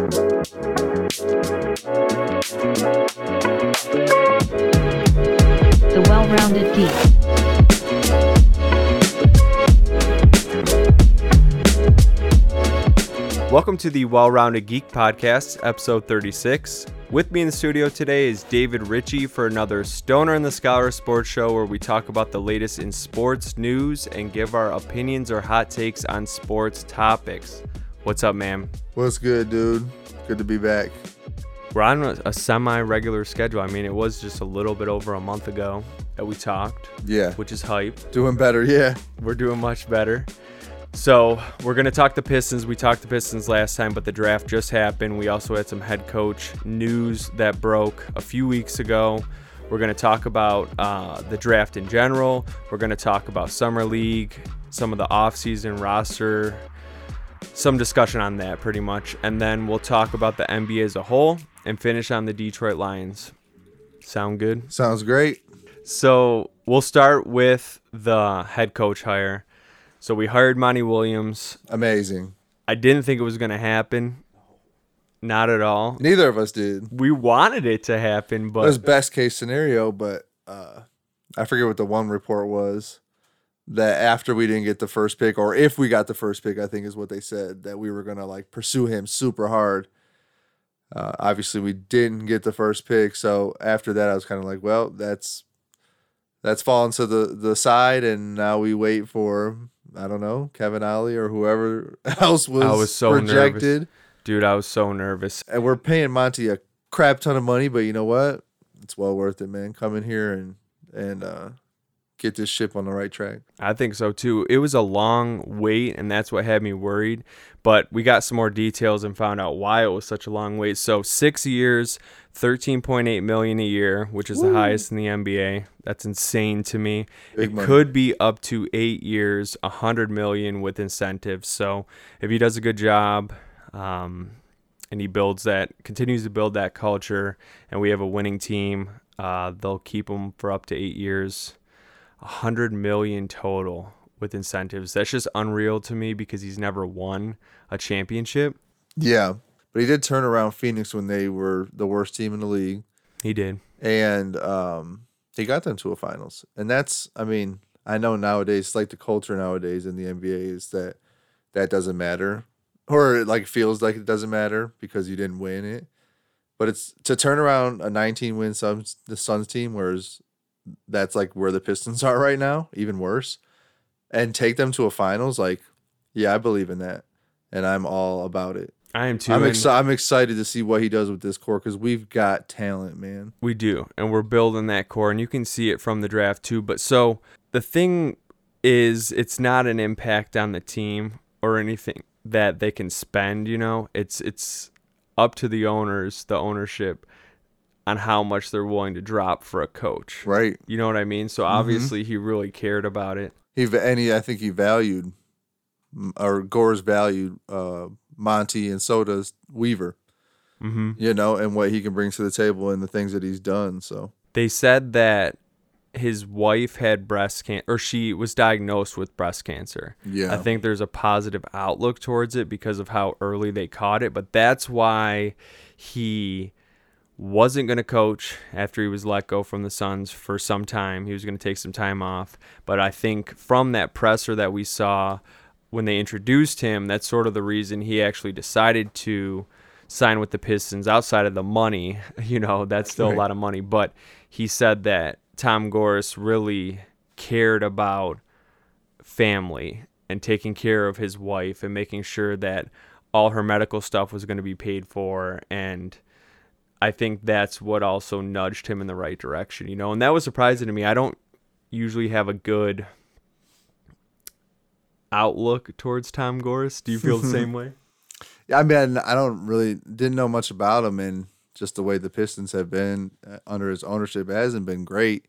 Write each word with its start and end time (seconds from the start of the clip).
The 0.00 0.06
Well-Rounded 6.08 6.74
Geek. 6.74 6.90
Welcome 13.52 13.76
to 13.76 13.90
the 13.90 14.06
Well 14.06 14.30
Rounded 14.30 14.64
Geek 14.64 14.88
Podcast, 14.88 15.58
episode 15.62 16.08
36. 16.08 16.86
With 17.10 17.30
me 17.30 17.42
in 17.42 17.48
the 17.48 17.52
studio 17.52 17.90
today 17.90 18.28
is 18.28 18.44
David 18.44 18.86
Ritchie 18.88 19.26
for 19.26 19.48
another 19.48 19.84
Stoner 19.84 20.32
and 20.32 20.42
the 20.42 20.50
Scholar 20.50 20.90
Sports 20.92 21.28
Show 21.28 21.52
where 21.52 21.66
we 21.66 21.78
talk 21.78 22.08
about 22.08 22.32
the 22.32 22.40
latest 22.40 22.78
in 22.78 22.90
sports 22.90 23.58
news 23.58 24.06
and 24.06 24.32
give 24.32 24.54
our 24.54 24.72
opinions 24.72 25.30
or 25.30 25.42
hot 25.42 25.68
takes 25.68 26.06
on 26.06 26.24
sports 26.26 26.86
topics. 26.88 27.62
What's 28.04 28.24
up, 28.24 28.34
man? 28.34 28.68
What's 28.94 29.18
good, 29.18 29.50
dude? 29.50 29.88
Good 30.26 30.38
to 30.38 30.44
be 30.44 30.58
back. 30.58 30.90
We're 31.74 31.82
on 31.82 32.02
a, 32.02 32.32
semi 32.32 32.80
regular 32.80 33.24
schedule. 33.24 33.60
I 33.60 33.66
mean, 33.68 33.84
it 33.84 33.94
was 33.94 34.20
just 34.20 34.40
a 34.40 34.44
little 34.44 34.74
bit 34.74 34.88
over 34.88 35.14
a 35.14 35.20
month 35.20 35.46
ago 35.48 35.84
that 36.16 36.24
we 36.24 36.34
talked, 36.34 36.88
Yeah, 37.04 37.32
which 37.34 37.52
is 37.52 37.62
hype. 37.62 38.10
doing 38.10 38.36
better. 38.36 38.64
Yeah, 38.64 38.94
We're 39.20 39.34
doing 39.34 39.60
much 39.60 39.88
better. 39.88 40.26
So 40.92 41.40
we're 41.62 41.74
gonna 41.74 41.92
talk 41.92 42.16
the 42.16 42.22
Pistons. 42.22 42.66
We 42.66 42.74
talked 42.74 43.02
the 43.02 43.06
Pistons 43.08 43.48
last 43.48 43.76
time, 43.76 43.92
but 43.94 44.04
the 44.04 44.10
draft 44.10 44.48
just 44.48 44.70
happened. 44.70 45.16
We 45.18 45.28
also 45.28 45.54
had 45.54 45.68
some 45.68 45.80
head 45.80 46.08
coach 46.08 46.50
news 46.64 47.30
that 47.36 47.60
broke 47.60 48.04
a 48.16 48.20
few 48.20 48.48
weeks 48.48 48.80
ago. 48.80 49.22
We're 49.70 49.78
gonna 49.78 49.94
talk 49.94 50.26
about 50.26 50.68
uh, 50.80 51.20
the 51.22 51.36
draft 51.36 51.76
in 51.76 51.88
general. 51.88 52.44
We're 52.72 52.78
gonna 52.78 52.96
talk 52.96 53.28
about 53.28 53.50
summer 53.50 53.84
league, 53.84 54.34
some 54.70 54.90
of 54.90 54.98
the 54.98 55.06
offseason 55.06 55.78
roster, 55.80 56.58
some 57.54 57.76
discussion 57.78 58.20
on 58.20 58.36
that 58.38 58.60
pretty 58.60 58.80
much, 58.80 59.16
and 59.22 59.40
then 59.40 59.66
we'll 59.66 59.78
talk 59.78 60.14
about 60.14 60.36
the 60.36 60.44
NBA 60.44 60.84
as 60.84 60.96
a 60.96 61.02
whole 61.02 61.38
and 61.64 61.80
finish 61.80 62.10
on 62.10 62.24
the 62.24 62.32
Detroit 62.32 62.76
Lions. 62.76 63.32
Sound 64.00 64.38
good? 64.38 64.72
sounds 64.72 65.02
great. 65.02 65.42
So 65.84 66.50
we'll 66.66 66.80
start 66.82 67.26
with 67.26 67.80
the 67.92 68.42
head 68.44 68.74
coach 68.74 69.02
hire. 69.02 69.44
So 69.98 70.14
we 70.14 70.26
hired 70.26 70.56
Monty 70.56 70.82
Williams. 70.82 71.58
Amazing. 71.68 72.34
I 72.66 72.74
didn't 72.74 73.02
think 73.02 73.20
it 73.20 73.24
was 73.24 73.38
going 73.38 73.50
to 73.50 73.58
happen. 73.58 74.24
Not 75.22 75.50
at 75.50 75.60
all. 75.60 75.98
Neither 76.00 76.28
of 76.28 76.38
us 76.38 76.52
did. 76.52 76.88
We 76.98 77.10
wanted 77.10 77.66
it 77.66 77.82
to 77.84 77.98
happen, 77.98 78.50
but 78.50 78.60
It 78.60 78.66
was 78.66 78.78
best 78.78 79.12
case 79.12 79.36
scenario, 79.36 79.92
but 79.92 80.28
uh, 80.46 80.82
I 81.36 81.44
forget 81.44 81.66
what 81.66 81.76
the 81.76 81.84
one 81.84 82.08
report 82.08 82.48
was. 82.48 83.00
That 83.72 84.00
after 84.02 84.34
we 84.34 84.48
didn't 84.48 84.64
get 84.64 84.80
the 84.80 84.88
first 84.88 85.16
pick, 85.18 85.38
or 85.38 85.54
if 85.54 85.78
we 85.78 85.88
got 85.88 86.08
the 86.08 86.14
first 86.14 86.42
pick, 86.42 86.58
I 86.58 86.66
think 86.66 86.84
is 86.84 86.96
what 86.96 87.08
they 87.08 87.20
said 87.20 87.62
that 87.62 87.78
we 87.78 87.88
were 87.90 88.02
gonna 88.02 88.26
like 88.26 88.50
pursue 88.50 88.86
him 88.86 89.06
super 89.06 89.46
hard. 89.46 89.86
Uh, 90.94 91.12
obviously, 91.20 91.60
we 91.60 91.72
didn't 91.72 92.26
get 92.26 92.42
the 92.42 92.52
first 92.52 92.84
pick, 92.84 93.14
so 93.14 93.54
after 93.60 93.92
that, 93.92 94.08
I 94.08 94.14
was 94.14 94.24
kind 94.24 94.40
of 94.40 94.44
like, 94.44 94.60
well, 94.60 94.90
that's 94.90 95.44
that's 96.42 96.62
fallen 96.62 96.90
to 96.92 97.06
the 97.06 97.26
the 97.26 97.54
side, 97.54 98.02
and 98.02 98.34
now 98.34 98.58
we 98.58 98.74
wait 98.74 99.08
for 99.08 99.56
I 99.96 100.08
don't 100.08 100.20
know 100.20 100.50
Kevin 100.52 100.82
Ollie 100.82 101.16
or 101.16 101.28
whoever 101.28 101.96
else 102.20 102.48
was, 102.48 102.64
I 102.64 102.72
was 102.74 102.92
so 102.92 103.10
nervous. 103.20 103.62
dude, 104.24 104.42
I 104.42 104.54
was 104.54 104.66
so 104.66 104.92
nervous. 104.92 105.44
and 105.46 105.62
we're 105.62 105.76
paying 105.76 106.10
Monty 106.10 106.48
a 106.48 106.58
crap 106.90 107.20
ton 107.20 107.36
of 107.36 107.44
money, 107.44 107.68
but 107.68 107.80
you 107.80 107.92
know 107.92 108.04
what? 108.04 108.42
It's 108.82 108.98
well 108.98 109.16
worth 109.16 109.40
it, 109.40 109.48
man. 109.48 109.74
Come 109.74 109.94
in 109.94 110.02
here 110.02 110.32
and 110.32 110.56
and 110.92 111.22
uh, 111.22 111.48
get 112.20 112.36
this 112.36 112.48
ship 112.48 112.76
on 112.76 112.84
the 112.84 112.92
right 112.92 113.10
track. 113.10 113.40
I 113.58 113.72
think 113.72 113.94
so 113.94 114.12
too. 114.12 114.46
It 114.48 114.58
was 114.58 114.74
a 114.74 114.80
long 114.80 115.42
wait, 115.46 115.96
and 115.96 116.10
that's 116.10 116.30
what 116.30 116.44
had 116.44 116.62
me 116.62 116.72
worried. 116.72 117.24
But 117.62 117.92
we 117.92 118.02
got 118.02 118.24
some 118.24 118.36
more 118.36 118.50
details 118.50 119.04
and 119.04 119.16
found 119.16 119.40
out 119.40 119.56
why 119.56 119.84
it 119.84 119.88
was 119.88 120.04
such 120.04 120.26
a 120.26 120.30
long 120.30 120.56
wait. 120.56 120.78
So 120.78 121.02
six 121.02 121.44
years, 121.44 121.98
thirteen 122.32 122.82
point 122.82 123.08
eight 123.08 123.20
million 123.20 123.58
a 123.58 123.64
year, 123.64 124.06
which 124.06 124.30
is 124.30 124.40
the 124.40 124.52
highest 124.52 124.90
in 124.90 124.96
the 124.96 125.06
NBA. 125.06 125.66
That's 125.84 126.04
insane 126.04 126.62
to 126.64 126.78
me. 126.78 127.06
Big 127.34 127.50
it 127.50 127.54
money. 127.54 127.66
could 127.66 127.92
be 127.92 128.14
up 128.20 128.40
to 128.42 128.68
eight 128.72 129.02
years, 129.02 129.56
a 129.62 129.68
hundred 129.68 130.10
million 130.10 130.60
with 130.60 130.78
incentives. 130.78 131.48
So 131.48 131.86
if 132.20 132.30
he 132.30 132.38
does 132.38 132.56
a 132.56 132.60
good 132.60 132.76
job, 132.76 133.32
um, 133.72 134.32
and 134.90 135.00
he 135.00 135.06
builds 135.06 135.44
that, 135.44 135.72
continues 135.84 136.24
to 136.24 136.30
build 136.30 136.54
that 136.54 136.74
culture, 136.74 137.38
and 137.70 137.80
we 137.80 137.90
have 137.90 138.00
a 138.00 138.06
winning 138.06 138.38
team, 138.38 138.90
uh, 139.18 139.52
they'll 139.58 139.78
keep 139.78 140.08
him 140.08 140.32
for 140.38 140.50
up 140.50 140.66
to 140.66 140.74
eight 140.74 140.96
years. 140.96 141.54
A 142.22 142.26
hundred 142.26 142.72
million 142.72 143.28
total 143.28 143.92
with 144.18 144.34
incentives. 144.34 144.92
That's 144.92 145.10
just 145.10 145.28
unreal 145.34 145.80
to 145.80 145.94
me 145.94 146.12
because 146.14 146.42
he's 146.42 146.58
never 146.58 146.86
won 146.86 147.36
a 147.70 147.78
championship. 147.78 148.56
Yeah, 148.96 149.34
but 149.72 149.80
he 149.80 149.86
did 149.86 150.02
turn 150.02 150.24
around 150.24 150.52
Phoenix 150.52 150.92
when 150.92 151.06
they 151.06 151.28
were 151.28 151.68
the 151.72 151.86
worst 151.86 152.14
team 152.14 152.34
in 152.34 152.40
the 152.40 152.46
league, 152.46 152.82
He 153.22 153.32
did. 153.32 153.60
and 153.80 154.36
um, 154.36 155.06
he 155.36 155.46
got 155.46 155.62
them 155.62 155.76
to 155.76 155.92
a 155.92 155.96
finals. 155.96 156.44
And 156.56 156.68
that's, 156.68 157.08
I 157.16 157.24
mean, 157.24 157.60
I 157.86 157.96
know 157.96 158.16
nowadays, 158.16 158.66
it's 158.66 158.74
like 158.74 158.90
the 158.90 158.96
culture 158.96 159.36
nowadays 159.36 159.86
in 159.86 159.96
the 159.96 160.04
NBA 160.04 160.50
is 160.50 160.68
that 160.70 160.96
that 161.54 161.70
doesn't 161.70 161.96
matter, 161.96 162.44
or 162.88 163.16
it 163.16 163.26
like 163.26 163.46
feels 163.46 163.80
like 163.80 163.96
it 163.96 164.04
doesn't 164.04 164.28
matter 164.30 164.74
because 164.80 165.08
you 165.08 165.16
didn't 165.16 165.38
win 165.38 165.64
it. 165.64 165.86
But 166.58 166.68
it's 166.68 166.92
to 167.04 167.16
turn 167.16 167.38
around 167.38 167.80
a 167.80 167.88
19 167.88 168.36
win 168.36 168.52
Suns 168.52 168.96
the 169.06 169.16
Suns 169.16 169.46
team, 169.46 169.72
whereas 169.72 170.20
that's 170.88 171.14
like 171.14 171.34
where 171.34 171.52
the 171.52 171.60
Pistons 171.60 172.02
are 172.04 172.18
right 172.18 172.38
now, 172.38 172.68
even 172.74 172.98
worse, 172.98 173.38
and 174.10 174.34
take 174.34 174.56
them 174.56 174.72
to 174.72 174.84
a 174.84 174.90
finals. 174.90 175.38
Like, 175.38 175.60
yeah, 176.12 176.34
I 176.34 176.38
believe 176.38 176.70
in 176.70 176.78
that, 176.78 177.04
and 177.52 177.66
I'm 177.66 177.86
all 177.86 178.24
about 178.24 178.56
it. 178.56 178.74
I 178.94 179.06
am 179.06 179.18
too. 179.18 179.32
I'm 179.32 179.44
and. 179.44 179.66
I'm 179.66 179.90
excited 179.90 180.36
to 180.36 180.44
see 180.44 180.62
what 180.62 180.82
he 180.82 180.88
does 180.88 181.10
with 181.10 181.20
this 181.20 181.38
core 181.38 181.60
because 181.60 181.76
we've 181.76 182.08
got 182.08 182.48
talent, 182.48 182.98
man. 182.98 183.32
We 183.40 183.54
do, 183.54 183.88
and 183.96 184.10
we're 184.10 184.22
building 184.22 184.66
that 184.66 184.88
core, 184.88 185.10
and 185.10 185.20
you 185.20 185.28
can 185.28 185.44
see 185.44 185.70
it 185.70 185.80
from 185.80 186.00
the 186.00 186.08
draft 186.08 186.42
too. 186.42 186.60
But 186.60 186.80
so 186.80 187.20
the 187.52 187.60
thing 187.60 188.16
is, 188.62 189.12
it's 189.12 189.38
not 189.38 189.66
an 189.66 189.78
impact 189.78 190.36
on 190.36 190.52
the 190.52 190.60
team 190.60 191.20
or 191.40 191.58
anything 191.58 192.02
that 192.24 192.58
they 192.58 192.72
can 192.72 192.90
spend. 192.90 193.46
You 193.46 193.58
know, 193.58 193.88
it's 193.94 194.20
it's 194.20 194.72
up 195.16 195.36
to 195.36 195.48
the 195.48 195.66
owners, 195.66 196.24
the 196.24 196.36
ownership, 196.36 197.06
on 197.86 197.98
how 197.98 198.22
much 198.22 198.50
they're 198.50 198.64
willing 198.64 198.94
to 198.94 199.00
drop 199.02 199.42
for 199.44 199.62
a 199.62 199.66
coach. 199.66 200.24
Right? 200.26 200.56
You 200.66 200.76
know 200.78 200.86
what 200.86 200.96
I 200.96 201.04
mean? 201.04 201.28
So 201.28 201.44
obviously, 201.44 202.04
he 202.04 202.16
really 202.16 202.50
cared 202.50 202.84
about 202.84 203.18
it. 203.18 203.32
He 203.56 203.64
and 203.76 203.98
he, 203.98 204.12
I 204.12 204.20
think 204.20 204.40
he 204.40 204.50
valued, 204.50 205.12
or 206.16 206.42
Gores 206.42 206.80
valued 206.80 207.40
uh, 207.48 207.88
Monty 208.16 208.70
and 208.70 208.80
so 208.80 209.02
does 209.04 209.32
Weaver. 209.52 209.96
hmm 210.60 210.92
You 210.96 211.14
know, 211.14 211.36
and 211.36 211.54
what 211.54 211.70
he 211.70 211.80
can 211.80 211.92
bring 211.94 212.10
to 212.12 212.22
the 212.22 212.30
table 212.30 212.70
and 212.70 212.82
the 212.82 212.86
things 212.86 213.12
that 213.12 213.22
he's 213.22 213.40
done. 213.40 213.80
So 213.80 214.12
They 214.34 214.48
said 214.48 214.92
that 214.92 215.36
his 215.92 216.24
wife 216.24 216.76
had 216.76 217.08
breast 217.08 217.44
cancer, 217.44 217.64
or 217.66 217.76
she 217.76 218.12
was 218.12 218.32
diagnosed 218.34 218.96
with 218.96 219.16
breast 219.16 219.44
cancer. 219.44 219.96
yeah, 220.06 220.32
I 220.32 220.36
think 220.36 220.62
there's 220.62 220.80
a 220.80 220.86
positive 220.86 221.44
outlook 221.52 221.98
towards 221.98 222.36
it 222.36 222.48
because 222.48 222.78
of 222.78 222.90
how 222.90 223.16
early 223.20 223.50
they 223.50 223.66
caught 223.66 224.02
it, 224.02 224.14
but 224.14 224.32
that's 224.32 224.68
why 224.68 225.34
he 225.76 226.52
wasn't 227.20 227.68
going 227.68 227.76
to 227.76 227.84
coach 227.84 228.38
after 228.50 228.80
he 228.80 228.88
was 228.88 229.04
let 229.04 229.26
go 229.26 229.42
from 229.42 229.62
the 229.62 229.68
Suns 229.68 230.10
for 230.10 230.38
some 230.38 230.64
time. 230.64 231.04
He 231.04 231.12
was 231.12 231.22
going 231.22 231.36
to 231.36 231.42
take 231.42 231.58
some 231.58 231.70
time 231.70 232.00
off, 232.02 232.38
but 232.64 232.80
I 232.80 232.90
think 232.90 233.36
from 233.36 233.72
that 233.72 233.92
presser 233.92 234.34
that 234.36 234.54
we 234.54 234.64
saw 234.64 235.18
when 235.68 235.84
they 235.84 235.98
introduced 235.98 236.62
him, 236.62 236.86
that's 236.86 237.06
sort 237.06 237.26
of 237.26 237.34
the 237.34 237.42
reason 237.42 237.82
he 237.82 238.02
actually 238.02 238.32
decided 238.32 238.94
to 238.94 239.44
sign 239.86 240.18
with 240.18 240.30
the 240.30 240.38
Pistons 240.38 240.88
outside 240.88 241.26
of 241.26 241.34
the 241.34 241.42
money. 241.42 241.98
You 242.22 242.40
know, 242.40 242.64
that's 242.64 242.90
still 242.90 243.12
a 243.12 243.14
lot 243.14 243.30
of 243.30 243.36
money, 243.36 243.60
but 243.60 243.92
he 244.26 244.46
said 244.46 244.84
that 244.84 245.18
Tom 245.36 245.68
Gores 245.68 246.16
really 246.16 246.80
cared 247.16 247.62
about 247.62 248.18
family 249.02 249.84
and 250.08 250.22
taking 250.22 250.54
care 250.54 250.88
of 250.88 250.96
his 250.96 251.18
wife 251.18 251.62
and 251.62 251.74
making 251.74 252.02
sure 252.04 252.34
that 252.38 252.68
all 253.12 253.30
her 253.30 253.42
medical 253.42 253.82
stuff 253.82 254.10
was 254.10 254.24
going 254.24 254.38
to 254.38 254.42
be 254.42 254.54
paid 254.54 254.86
for 254.86 255.40
and 255.50 255.98
I 256.82 256.90
think 256.90 257.20
that's 257.22 257.60
what 257.60 257.82
also 257.82 258.20
nudged 258.20 258.66
him 258.66 258.80
in 258.80 258.86
the 258.86 258.94
right 258.94 259.18
direction, 259.18 259.68
you 259.68 259.76
know. 259.76 259.92
And 259.92 260.00
that 260.00 260.10
was 260.10 260.24
surprising 260.24 260.66
to 260.66 260.72
me. 260.72 260.84
I 260.84 260.94
don't 260.94 261.18
usually 261.70 262.08
have 262.08 262.28
a 262.28 262.34
good 262.34 262.86
outlook 265.12 265.76
towards 265.76 266.10
Tom 266.10 266.38
Gores. 266.38 266.80
Do 266.80 266.92
you 266.92 266.98
feel 266.98 267.18
the 267.18 267.28
same 267.28 267.52
way? 267.54 267.72
yeah. 268.48 268.58
I 268.58 268.62
mean, 268.62 268.98
I 268.98 269.14
don't 269.14 269.46
really 269.46 269.74
didn't 269.74 270.16
know 270.16 270.28
much 270.28 270.50
about 270.50 270.84
him, 270.84 270.98
and 271.00 271.26
just 271.54 271.74
the 271.74 271.82
way 271.82 271.98
the 271.98 272.10
Pistons 272.10 272.52
have 272.52 272.70
been 272.70 273.10
uh, 273.26 273.38
under 273.46 273.70
his 273.70 273.84
ownership 273.84 274.28
hasn't 274.28 274.66
been 274.66 274.84
great. 274.84 275.26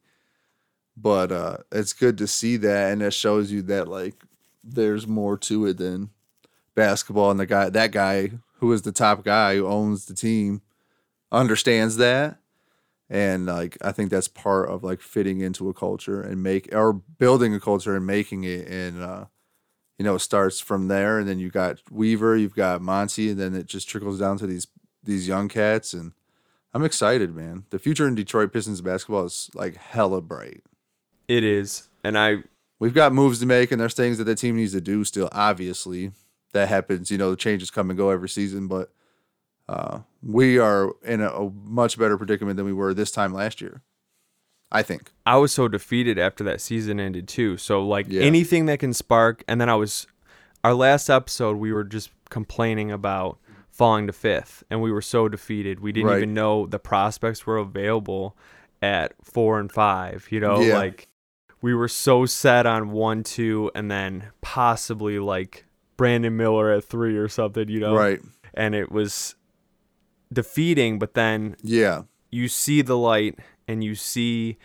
But 0.95 1.31
uh, 1.31 1.57
it's 1.71 1.93
good 1.93 2.17
to 2.19 2.27
see 2.27 2.57
that, 2.57 2.91
and 2.91 3.01
it 3.01 3.13
shows 3.13 3.51
you 3.51 3.61
that 3.63 3.87
like 3.87 4.15
there's 4.63 5.07
more 5.07 5.37
to 5.37 5.65
it 5.65 5.77
than 5.77 6.11
basketball. 6.75 7.31
And 7.31 7.39
the 7.39 7.45
guy, 7.45 7.69
that 7.69 7.91
guy 7.91 8.31
who 8.59 8.71
is 8.71 8.83
the 8.83 8.91
top 8.91 9.23
guy 9.23 9.55
who 9.55 9.67
owns 9.67 10.05
the 10.05 10.13
team, 10.13 10.61
understands 11.31 11.97
that, 11.97 12.39
and 13.09 13.45
like 13.45 13.77
I 13.81 13.91
think 13.91 14.09
that's 14.09 14.27
part 14.27 14.69
of 14.69 14.83
like 14.83 15.01
fitting 15.01 15.41
into 15.41 15.69
a 15.69 15.73
culture 15.73 16.21
and 16.21 16.41
make 16.43 16.73
or 16.73 16.93
building 16.93 17.53
a 17.53 17.59
culture 17.59 17.95
and 17.95 18.05
making 18.05 18.43
it 18.43 18.67
and 18.67 19.01
uh, 19.01 19.25
you 19.97 20.05
know, 20.05 20.15
it 20.15 20.19
starts 20.19 20.59
from 20.59 20.87
there, 20.87 21.19
and 21.19 21.27
then 21.27 21.37
you 21.37 21.51
got 21.51 21.79
Weaver, 21.91 22.35
you've 22.35 22.55
got 22.55 22.81
Monty, 22.81 23.29
and 23.29 23.39
then 23.39 23.53
it 23.53 23.67
just 23.67 23.87
trickles 23.87 24.19
down 24.19 24.37
to 24.39 24.47
these 24.47 24.67
these 25.03 25.27
young 25.27 25.47
cats, 25.47 25.93
and 25.93 26.13
I'm 26.73 26.83
excited, 26.83 27.35
man. 27.35 27.65
The 27.69 27.79
future 27.79 28.07
in 28.07 28.15
Detroit 28.15 28.53
Pistons 28.53 28.81
basketball 28.81 29.25
is 29.25 29.49
like 29.53 29.75
hella 29.75 30.21
bright. 30.21 30.63
It 31.27 31.43
is, 31.43 31.87
and 32.03 32.17
I 32.17 32.43
We've 32.81 32.95
got 32.95 33.13
moves 33.13 33.39
to 33.41 33.45
make, 33.45 33.71
and 33.71 33.79
there's 33.79 33.93
things 33.93 34.17
that 34.17 34.23
the 34.23 34.33
team 34.33 34.55
needs 34.55 34.71
to 34.71 34.81
do 34.81 35.03
still. 35.03 35.29
Obviously, 35.33 36.13
that 36.53 36.67
happens. 36.67 37.11
You 37.11 37.19
know, 37.19 37.29
the 37.29 37.35
changes 37.37 37.69
come 37.69 37.91
and 37.91 37.97
go 37.97 38.09
every 38.09 38.27
season, 38.27 38.67
but 38.67 38.91
uh, 39.71 39.99
we 40.21 40.59
are 40.59 40.91
in 41.03 41.21
a, 41.21 41.29
a 41.29 41.49
much 41.49 41.97
better 41.97 42.17
predicament 42.17 42.57
than 42.57 42.65
we 42.65 42.73
were 42.73 42.93
this 42.93 43.09
time 43.11 43.33
last 43.33 43.61
year. 43.61 43.81
I 44.71 44.83
think. 44.83 45.11
I 45.25 45.37
was 45.37 45.51
so 45.51 45.67
defeated 45.67 46.17
after 46.19 46.43
that 46.45 46.61
season 46.61 46.99
ended 46.99 47.27
too. 47.27 47.57
So 47.57 47.85
like 47.85 48.05
Yeah. 48.09 48.21
anything 48.21 48.65
that 48.67 48.79
can 48.79 48.93
spark 48.93 49.43
and 49.47 49.59
then 49.59 49.69
I 49.69 49.75
was 49.75 50.07
our 50.63 50.73
last 50.73 51.09
episode 51.09 51.57
we 51.57 51.73
were 51.73 51.83
just 51.83 52.09
complaining 52.29 52.91
about 52.91 53.37
falling 53.69 54.07
to 54.07 54.13
fifth 54.13 54.63
and 54.69 54.81
we 54.81 54.91
were 54.91 55.01
so 55.01 55.27
defeated. 55.27 55.79
We 55.81 55.91
didn't 55.91 56.07
Right. 56.09 56.17
even 56.17 56.33
know 56.33 56.67
the 56.67 56.79
prospects 56.79 57.45
were 57.45 57.57
available 57.57 58.37
at 58.81 59.13
four 59.23 59.59
and 59.59 59.71
five, 59.71 60.27
you 60.31 60.39
know, 60.39 60.61
Yeah. 60.61 60.77
like 60.77 61.07
we 61.61 61.73
were 61.73 61.87
so 61.89 62.25
set 62.25 62.65
on 62.65 62.91
one, 62.91 63.23
two, 63.23 63.71
and 63.75 63.91
then 63.91 64.31
possibly 64.41 65.19
like 65.19 65.65
Brandon 65.97 66.35
Miller 66.37 66.71
at 66.71 66.83
three 66.85 67.17
or 67.17 67.27
something, 67.27 67.67
you 67.69 67.79
know. 67.79 67.93
Right. 67.95 68.19
And 68.53 68.73
it 68.73 68.91
was 68.91 69.35
defeating, 70.31 70.99
but 70.99 71.13
then 71.13 71.55
Yeah. 71.61 72.03
you 72.29 72.47
see 72.47 72.81
the 72.81 72.97
light 72.97 73.37
and 73.67 73.83
you 73.83 73.95
see 73.95 74.57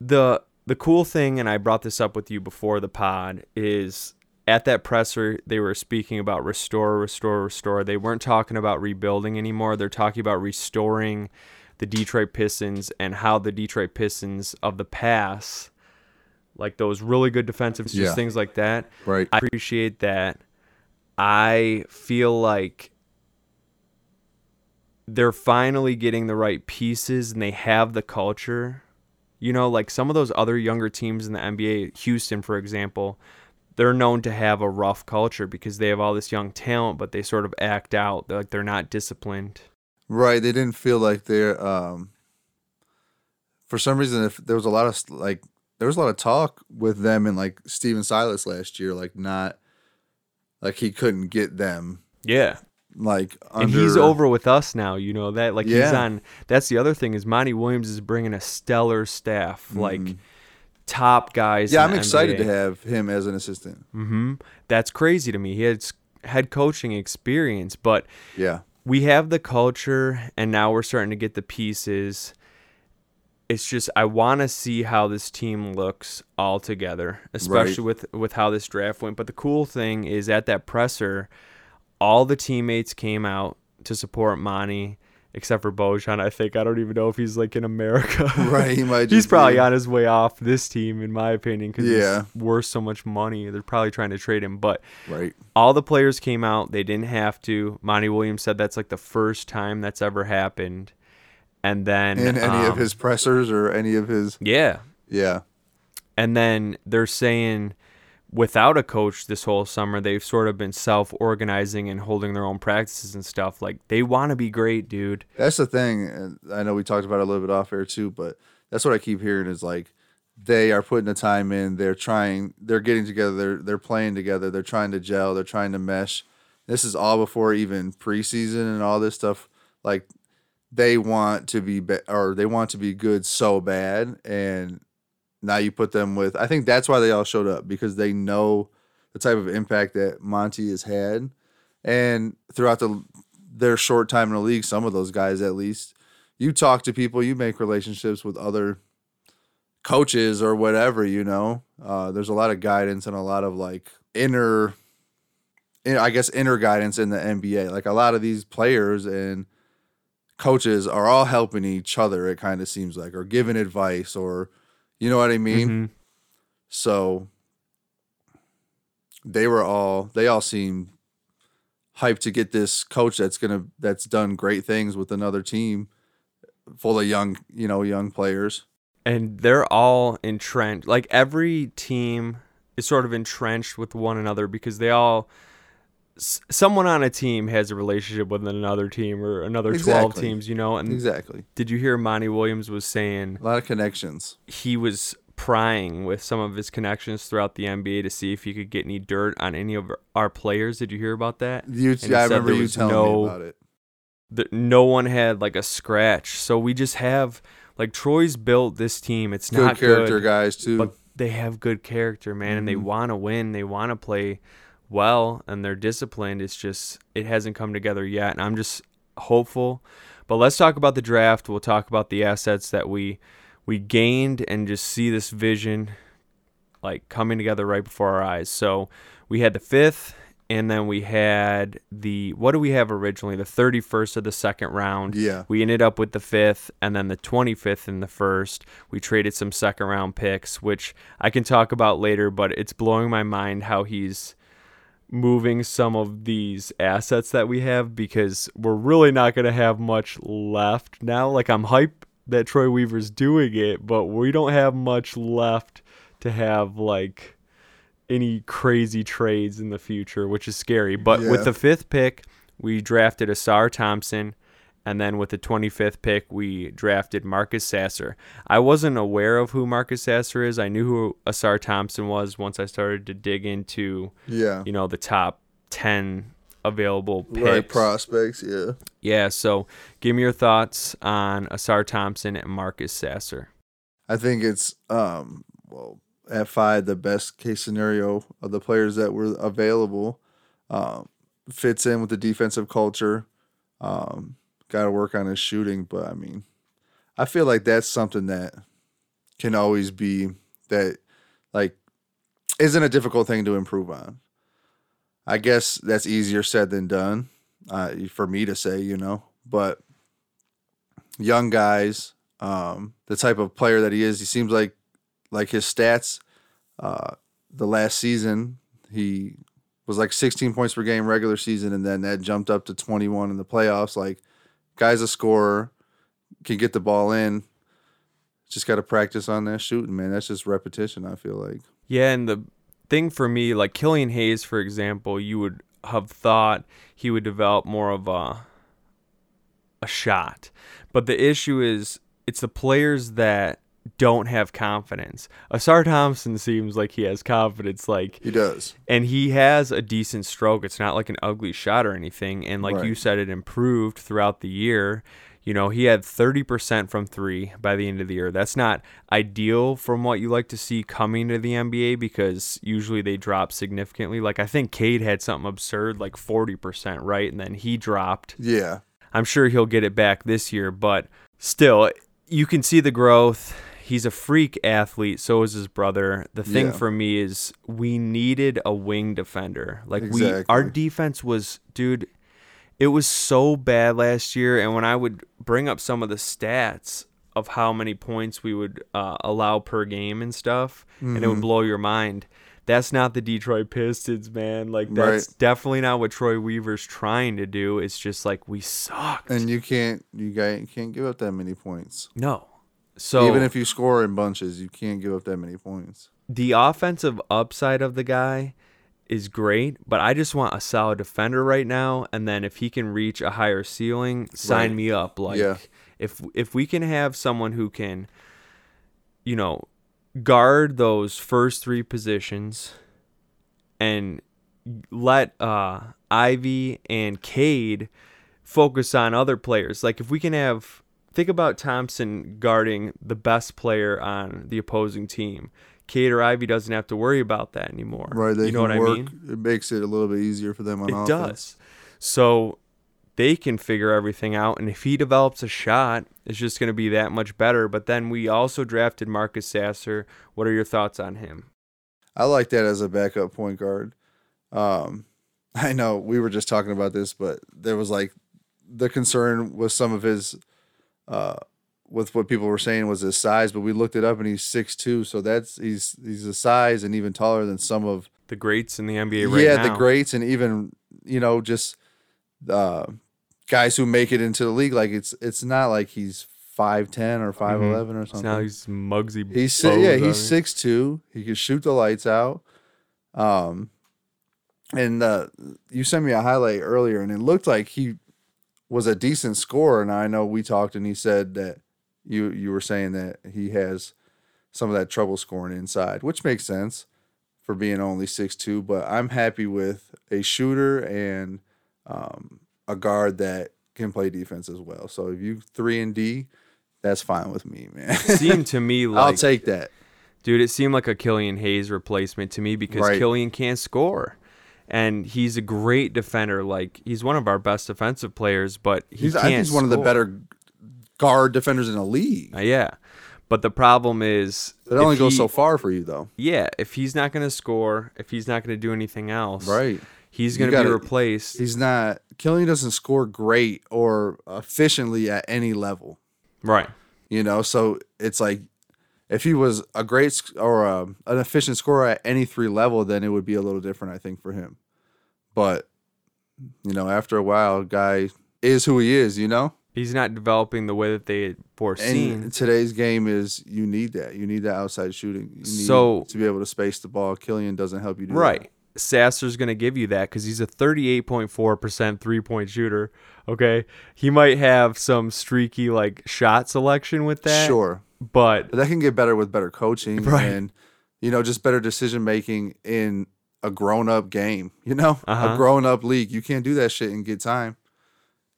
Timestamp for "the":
0.00-0.42, 0.66-0.74, 2.80-2.88, 11.78-11.86, 13.38-13.52, 14.76-14.84, 26.26-26.36, 27.92-28.02, 31.34-31.38, 56.68-56.78, 69.30-69.38, 71.34-71.42, 79.28-79.32, 82.24-82.36, 95.74-95.82, 98.88-98.96, 115.56-115.66, 121.06-121.14, 139.12-139.18, 142.80-143.02, 144.34-144.40, 157.08-157.18, 197.56-197.64, 220.94-221.02, 222.10-222.24, 229.54-229.60, 231.90-232.32, 233.36-233.44, 234.24-234.32, 236.12-236.20, 237.08-237.16, 238.00-238.06, 259.70-259.78, 261.44-261.52, 265.30-265.36, 274.86-274.96, 286.86-286.94, 288.52-288.60, 292.10-292.16, 313.06-313.16, 317.50-317.66, 323.36-323.44, 326.72-326.80, 332.28-332.44, 341.06-341.20, 342.40-342.48, 354.40-354.48, 357.76-357.86, 358.08-358.14, 361.38-361.52, 372.80-372.90, 376.34-376.42, 386.08-386.16, 393.14-393.20, 406.28-406.52, 407.94-408.02, 433.02-433.16, 434.48-434.58, 458.68-458.90, 468.28-468.36, 468.86-468.96, 469.72-469.76, 474.44-474.50, 481.62-481.72, 519.70-519.78, 521.74-521.84, 523.42-523.50, 550.66-550.74, 556.78-556.88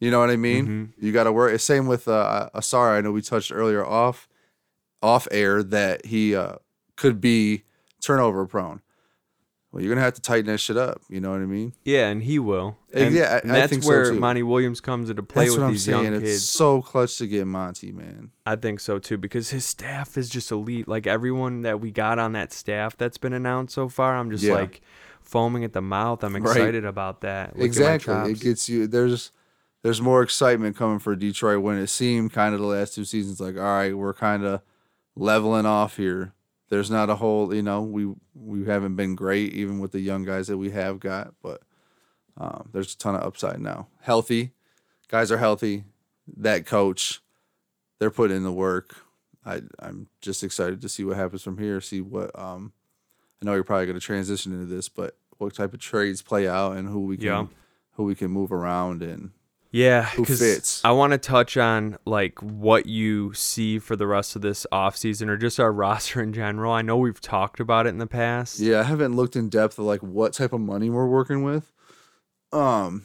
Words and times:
You 0.01 0.11
know 0.13 0.21
what 0.21 0.31
I 0.31 0.37
mean? 0.37 0.67
Mm-hmm. 0.67 1.05
You 1.07 1.13
got 1.13 1.25
to 1.25 1.33
work. 1.33 1.59
Same 1.61 1.87
with 1.87 2.07
uh, 2.07 2.51
Asara. 2.55 2.99
I 2.99 3.01
know 3.01 3.11
we 3.11 3.23
touched 3.23 3.51
earlier 3.53 3.85
off 3.85 4.29
off 5.03 5.27
air 5.31 5.63
that 5.63 6.07
he 6.07 6.35
uh, 6.37 6.57
could 6.97 7.21
be 7.21 7.63
turnover 8.01 8.47
prone. 8.47 8.81
Well, 9.71 9.83
you're 9.83 9.93
gonna 9.95 10.05
have 10.05 10.15
to 10.15 10.23
tighten 10.23 10.47
that 10.47 10.59
shit 10.59 10.79
up. 10.79 11.03
You 11.11 11.21
know 11.21 11.31
what 11.31 11.41
I 11.43 11.47
mean? 11.47 11.75
yeah, 11.85 12.09
and 12.09 12.23
he 12.23 12.39
will. 12.39 12.79
Uh, 12.95 13.01
And, 13.01 13.15
yeah, 13.15 13.35
I- 13.35 13.39
and 13.41 13.53
I 13.53 13.55
that's 13.57 13.71
think 13.71 13.83
so, 13.83 13.89
where 13.91 14.13
too. 14.13 14.19
Monty 14.19 14.43
Williams 14.43 14.81
comes 14.81 15.11
into 15.11 15.23
play 15.23 15.45
That's 15.45 15.53
with 15.57 15.61
what 15.61 15.67
I'm 15.67 15.73
these 15.75 15.85
saying. 15.85 16.05
young 16.05 16.15
It's 16.15 16.23
kids. 16.25 16.49
so 16.49 16.81
clutch 16.81 17.19
to 17.19 17.27
get 17.27 17.47
Monty, 17.47 17.93
man. 17.93 18.31
I 18.47 18.57
think 18.57 18.81
so 18.81 18.99
too 18.99 19.19
because 19.19 19.51
his 19.51 19.67
staff 19.67 20.17
is 20.17 20.31
just 20.31 20.51
elite. 20.51 20.89
Like 20.89 21.07
everyone 21.07 21.63
that 21.63 21.81
we 21.81 21.91
got 21.91 22.19
on 22.19 22.33
that 22.33 22.53
staff 22.53 22.97
that's 22.97 23.19
been 23.19 23.35
announced 23.35 23.75
so 23.75 23.89
far, 23.91 24.17
I'm 24.17 24.31
just 24.31 24.43
Yeah. 24.43 24.55
like 24.55 24.81
foaming 25.21 25.65
at 25.65 25.75
the 25.75 25.83
mouth. 25.83 26.25
I'm 26.25 26.33
Right. 26.35 26.43
excited 26.57 26.87
about 26.87 27.21
that. 27.21 27.55
Look 27.55 27.67
exactly. 27.67 28.33
It 28.33 28.41
gets 28.41 28.71
you. 28.71 28.87
There's 28.87 29.33
there's 29.83 30.01
more 30.01 30.23
excitement 30.23 30.77
coming 30.77 30.99
for 30.99 31.15
Detroit 31.15 31.61
when 31.63 31.77
it 31.77 31.89
seemed 31.89 32.33
kind 32.33 32.55
of 32.55 32.61
the 32.61 32.67
last 32.67 32.95
two 32.95 33.05
seasons 33.05 33.39
like, 33.39 33.57
all 33.57 33.63
right, 33.63 33.97
we're 33.97 34.15
kind 34.15 34.45
of 34.45 34.63
leveling 35.15 35.67
off 35.67 35.97
here. 35.99 36.33
There's 36.71 36.91
not 36.91 37.09
a 37.11 37.17
whole, 37.17 37.55
you 37.55 37.63
know, 37.63 37.83
we 37.83 38.13
we 38.35 38.65
haven't 38.67 38.97
been 38.97 39.15
great 39.15 39.53
even 39.55 39.79
with 39.79 39.93
the 39.93 40.01
young 40.01 40.25
guys 40.25 40.47
that 40.49 40.59
we 40.59 40.71
have 40.71 41.01
got, 41.01 41.35
but 41.43 41.63
um, 42.37 42.69
there's 42.73 42.95
a 42.95 42.99
ton 42.99 43.15
of 43.15 43.23
upside 43.23 43.61
now. 43.61 43.89
Healthy 44.01 44.53
guys 45.09 45.33
are 45.33 45.39
healthy. 45.39 45.85
That 46.37 46.67
coach, 46.67 47.21
they're 47.99 48.11
putting 48.11 48.37
in 48.37 48.43
the 48.45 48.53
work. 48.53 48.97
I 49.47 49.63
I'm 49.79 50.09
just 50.21 50.45
excited 50.45 50.83
to 50.83 50.89
see 50.89 51.05
what 51.05 51.17
happens 51.17 51.43
from 51.43 51.57
here. 51.59 51.81
See 51.81 52.01
what 52.03 52.39
um, 52.39 52.73
I 53.41 53.47
know 53.47 53.55
you're 53.55 53.65
probably 53.65 53.87
going 53.87 53.99
to 53.99 54.05
transition 54.05 54.53
into 54.53 54.67
this, 54.67 54.89
but 54.91 55.17
what 55.39 55.55
type 55.55 55.73
of 55.73 55.81
trades 55.81 56.21
play 56.21 56.47
out 56.47 56.77
and 56.77 56.89
who 56.89 57.01
we 57.01 57.17
can 57.17 57.25
Yeah. 57.27 57.47
who 57.93 58.05
we 58.05 58.15
can 58.15 58.31
move 58.31 58.53
around 58.53 59.03
and 59.03 59.31
Yeah, 59.71 60.09
because? 60.17 60.81
I 60.83 60.93
want 60.93 61.13
to 61.13 61.19
touch 61.19 61.57
on 61.59 61.99
like 62.07 62.41
what 62.43 62.87
you 62.87 63.35
see 63.35 63.79
for 63.79 63.97
the 63.97 64.07
rest 64.07 64.35
of 64.35 64.41
this 64.43 64.67
offseason 64.73 65.29
or 65.29 65.37
just 65.37 65.61
our 65.61 65.73
roster 65.85 66.23
in 66.23 66.33
general. 66.33 66.73
I 66.73 66.83
know 66.83 66.97
we've 66.97 67.21
talked 67.21 67.61
about 67.61 67.87
it 67.87 67.91
in 67.91 67.99
the 67.99 68.07
past. 68.07 68.61
yeah, 68.61 68.81
I 68.81 68.85
haven't 68.85 69.15
looked 69.15 69.37
in 69.37 69.49
depth 69.51 69.79
of 69.79 69.85
like 69.85 70.03
what 70.03 70.33
type 70.33 70.53
of 70.55 70.61
money 70.61 70.89
we're 70.89 71.07
working 71.07 71.43
with. 71.43 71.71
Um 72.53 73.05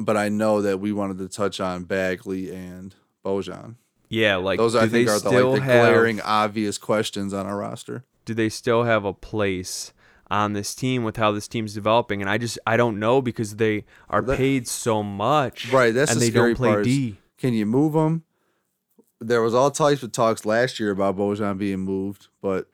but 0.00 0.16
I 0.16 0.28
know 0.30 0.62
that 0.62 0.80
we 0.80 0.92
wanted 0.92 1.18
to 1.18 1.28
touch 1.28 1.60
on 1.60 1.84
Bagley 1.84 2.52
and 2.52 2.94
Bojan. 3.24 3.76
Yeah, 4.08 4.36
like 4.36 4.58
Those 4.58 4.74
I 4.74 4.88
think 4.88 5.08
are 5.08 5.12
the, 5.12 5.18
still 5.28 5.50
like 5.52 5.60
the 5.60 5.64
have 5.66 5.86
glaring 5.88 6.20
obvious 6.22 6.78
questions 6.78 7.32
on 7.32 7.46
our 7.46 7.56
roster. 7.58 8.04
do 8.24 8.34
they 8.34 8.48
still 8.48 8.84
have 8.84 9.04
a 9.04 9.12
place 9.12 9.92
on 10.30 10.52
this 10.52 10.74
team 10.74 11.04
with 11.04 11.16
how 11.16 11.32
this 11.32 11.48
team's 11.48 11.74
developing? 11.74 12.20
And 12.20 12.30
I 12.30 12.38
just 12.38 12.58
I 12.66 12.76
don't 12.76 12.98
know 12.98 13.20
because 13.22 13.56
they 13.56 13.84
are 14.08 14.22
That- 14.22 14.36
paid 14.38 14.66
so 14.68 15.02
much, 15.02 15.72
Right, 15.72 15.92
that's 15.94 16.12
and 16.12 16.20
the 16.20 16.26
they 16.26 16.30
scary 16.30 16.50
don't 16.50 16.56
play 16.56 16.68
part 16.70 16.84
D. 16.84 17.16
Can 17.38 17.52
you 17.54 17.66
move 17.66 17.92
them? 17.94 18.24
There 19.20 19.42
was 19.42 19.54
all 19.54 19.70
types 19.70 20.02
of 20.02 20.12
talks 20.12 20.44
last 20.44 20.78
year 20.80 20.90
about 20.90 21.16
Bojan 21.16 21.56
being 21.58 21.80
moved, 21.80 22.28
but 22.42 22.68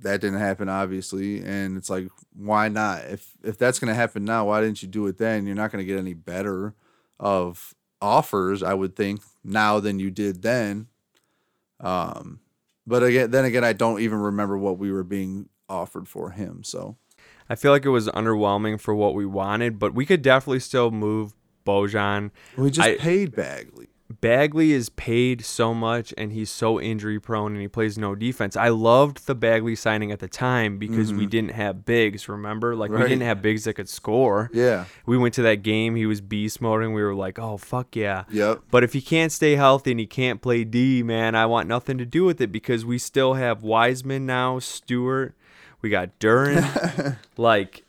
that 0.00 0.20
didn't 0.20 0.38
happen 0.40 0.68
obviously. 0.68 1.42
And 1.42 1.76
it's 1.76 1.88
like, 1.88 2.08
why 2.34 2.68
not? 2.68 3.04
If 3.04 3.32
if 3.42 3.56
that's 3.56 3.78
gonna 3.78 3.94
happen 3.94 4.24
now, 4.24 4.46
why 4.48 4.60
didn't 4.60 4.82
you 4.82 4.88
do 4.88 5.06
it 5.06 5.18
then? 5.18 5.46
You're 5.46 5.56
not 5.56 5.70
gonna 5.72 5.84
get 5.84 5.98
any 5.98 6.14
better 6.14 6.74
of 7.20 7.74
offers, 8.02 8.62
I 8.62 8.74
would 8.74 8.96
think, 8.96 9.22
now 9.42 9.80
than 9.80 9.98
you 9.98 10.10
did 10.10 10.42
then. 10.42 10.88
Um, 11.80 12.40
but 12.86 13.02
again, 13.02 13.30
then 13.30 13.44
again, 13.44 13.64
I 13.64 13.72
don't 13.72 14.00
even 14.00 14.18
remember 14.18 14.58
what 14.58 14.78
we 14.78 14.92
were 14.92 15.04
being 15.04 15.48
offered 15.68 16.06
for 16.08 16.30
him. 16.30 16.62
So 16.64 16.96
I 17.48 17.54
feel 17.56 17.72
like 17.72 17.84
it 17.84 17.90
was 17.90 18.08
underwhelming 18.08 18.80
for 18.80 18.94
what 18.94 19.14
we 19.14 19.26
wanted, 19.26 19.78
but 19.78 19.94
we 19.94 20.06
could 20.06 20.22
definitely 20.22 20.60
still 20.60 20.90
move 20.90 21.34
Bojan. 21.66 22.30
we 22.56 22.70
just 22.70 22.88
I- 22.88 22.96
paid 22.96 23.34
Bagley. 23.34 23.88
Bagley 24.20 24.72
is 24.72 24.90
paid 24.90 25.44
so 25.44 25.72
much 25.74 26.12
and 26.18 26.30
he's 26.30 26.50
so 26.50 26.78
injury 26.78 27.18
prone 27.18 27.52
and 27.52 27.60
he 27.60 27.68
plays 27.68 27.96
no 27.98 28.14
defense. 28.14 28.54
I 28.54 28.68
loved 28.68 29.26
the 29.26 29.34
Bagley 29.34 29.74
signing 29.74 30.12
at 30.12 30.18
the 30.20 30.28
time 30.28 30.78
because 30.78 31.12
we 31.12 31.24
didn't 31.26 31.52
have 31.52 31.84
bigs, 31.86 32.28
remember? 32.28 32.76
Like 32.76 32.90
we 32.90 32.98
Mm-hmm. 32.98 33.08
Didn't 33.08 33.22
have 33.22 33.42
bigs 33.42 33.64
that 33.64 33.74
could 33.74 33.88
score. 33.88 34.50
Yeah. 34.52 34.84
We 35.06 35.16
went 35.16 35.34
to 35.34 35.42
that 35.42 35.62
game, 35.62 35.94
he 35.96 36.04
was 36.06 36.20
beast 36.20 36.60
mode 36.60 36.82
and 36.82 36.94
we 36.94 37.02
were 37.02 37.14
like, 37.14 37.38
"Oh 37.38 37.56
fuck 37.56 37.96
yeah." 37.96 38.24
Yep. 38.30 38.60
But 38.70 38.84
if 38.84 38.92
he 38.92 39.00
can't 39.00 39.32
stay 39.32 39.56
healthy 39.56 39.90
and 39.92 40.00
he 40.00 40.06
can't 40.06 40.40
play 40.42 40.64
D, 40.64 41.02
man, 41.02 41.34
I 41.34 41.46
want 41.46 41.66
nothing 41.66 41.96
to 41.98 42.06
do 42.06 42.24
with 42.24 42.40
it 42.42 42.52
because 42.52 42.84
we 42.84 42.98
still 42.98 43.34
have 43.34 43.62
Wiseman 43.62 44.26
now, 44.26 44.58
Stewart, 44.58 45.34
we 45.84 45.90
got 45.90 46.18
Duren. 46.18 47.16
like 47.36 47.84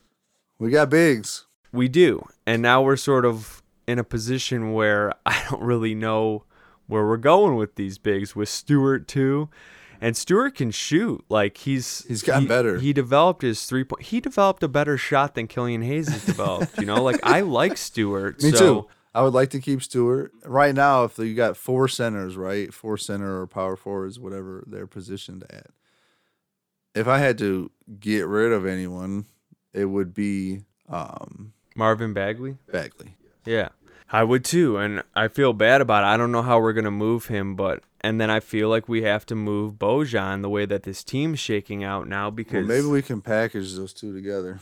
We 0.59 0.69
got 0.69 0.89
bigs. 0.89 1.45
we 1.71 1.87
do. 1.87 2.25
And 2.45 2.61
now 2.61 2.81
we're 2.81 2.97
sort 2.97 3.25
of 3.25 3.63
in 3.87 3.99
a 3.99 4.03
position 4.03 4.73
where 4.73 5.13
I 5.25 5.45
don't 5.49 5.61
really 5.61 5.95
know 5.95 6.43
where 6.87 7.05
we're 7.05 7.15
going 7.17 7.55
with 7.55 7.75
these 7.75 7.97
bigs 7.97 8.35
with 8.35 8.49
Stewart 8.49 9.07
too. 9.07 9.49
And 10.01 10.17
Stewart 10.17 10.55
can 10.55 10.71
shoot. 10.71 11.23
Like 11.29 11.55
he's 11.59 12.03
He's 12.07 12.21
gotten 12.21 12.41
he- 12.43 12.47
better. 12.49 12.79
He 12.79 12.91
developed 12.91 13.41
his 13.43 13.65
three 13.65 13.85
point. 13.85 14.03
He 14.03 14.19
developed 14.19 14.61
a 14.61 14.67
better 14.67 14.97
shot 14.97 15.35
than 15.35 15.47
Killian 15.47 15.81
Hayes 15.83 16.09
has 16.09 16.25
developed. 16.25 16.77
you 16.77 16.85
know, 16.85 17.01
like 17.01 17.19
I 17.23 17.39
like 17.41 17.77
Stewart. 17.77 18.39
Me 18.43 18.51
so, 18.51 18.57
too. 18.59 18.87
I 19.15 19.21
would 19.21 19.33
like 19.33 19.51
to 19.51 19.61
keep 19.61 19.81
Stewart. 19.81 20.33
Right 20.43 20.75
now, 20.75 21.05
if 21.05 21.17
you 21.17 21.33
got 21.33 21.55
four 21.55 21.87
centers, 21.87 22.35
right? 22.35 22.73
Four 22.73 22.97
center 22.97 23.39
or 23.39 23.47
power 23.47 23.77
forwards, 23.77 24.19
whatever 24.19 24.65
they're 24.67 24.85
positioned 24.87 25.45
at. 25.49 25.67
If 26.95 27.07
I 27.07 27.17
had 27.19 27.37
to 27.39 27.69
get 27.99 28.25
rid 28.25 28.51
of 28.51 28.65
anyone, 28.65 29.25
it 29.73 29.85
would 29.85 30.13
be 30.13 30.61
um, 30.89 31.53
Marvin 31.75 32.13
Bagley. 32.13 32.57
Bagley. 32.71 33.15
Yeah. 33.45 33.69
I 34.11 34.23
would 34.23 34.45
too, 34.45 34.77
and 34.77 35.03
I 35.15 35.27
feel 35.27 35.51
bad 35.53 35.81
about 35.81 36.03
it. 36.03 36.07
I 36.07 36.17
don't 36.17 36.31
know 36.31 36.43
how 36.43 36.59
we're 36.59 36.73
gonna 36.73 36.91
move 36.91 37.25
him, 37.25 37.55
but 37.55 37.83
and 38.01 38.21
then 38.21 38.29
I 38.29 38.39
feel 38.39 38.69
like 38.69 38.87
we 38.87 39.01
have 39.01 39.25
to 39.25 39.35
move 39.35 39.73
Bojan 39.73 40.43
the 40.43 40.49
way 40.49 40.65
that 40.67 40.83
this 40.83 41.03
team's 41.03 41.39
shaking 41.39 41.83
out 41.83 42.07
now 42.07 42.25
Well, 42.25 42.31
because 42.31 42.67
maybe 42.67 42.85
we 42.85 43.01
can 43.01 43.19
package 43.19 43.73
those 43.73 43.93
two 43.93 44.13
together. 44.13 44.59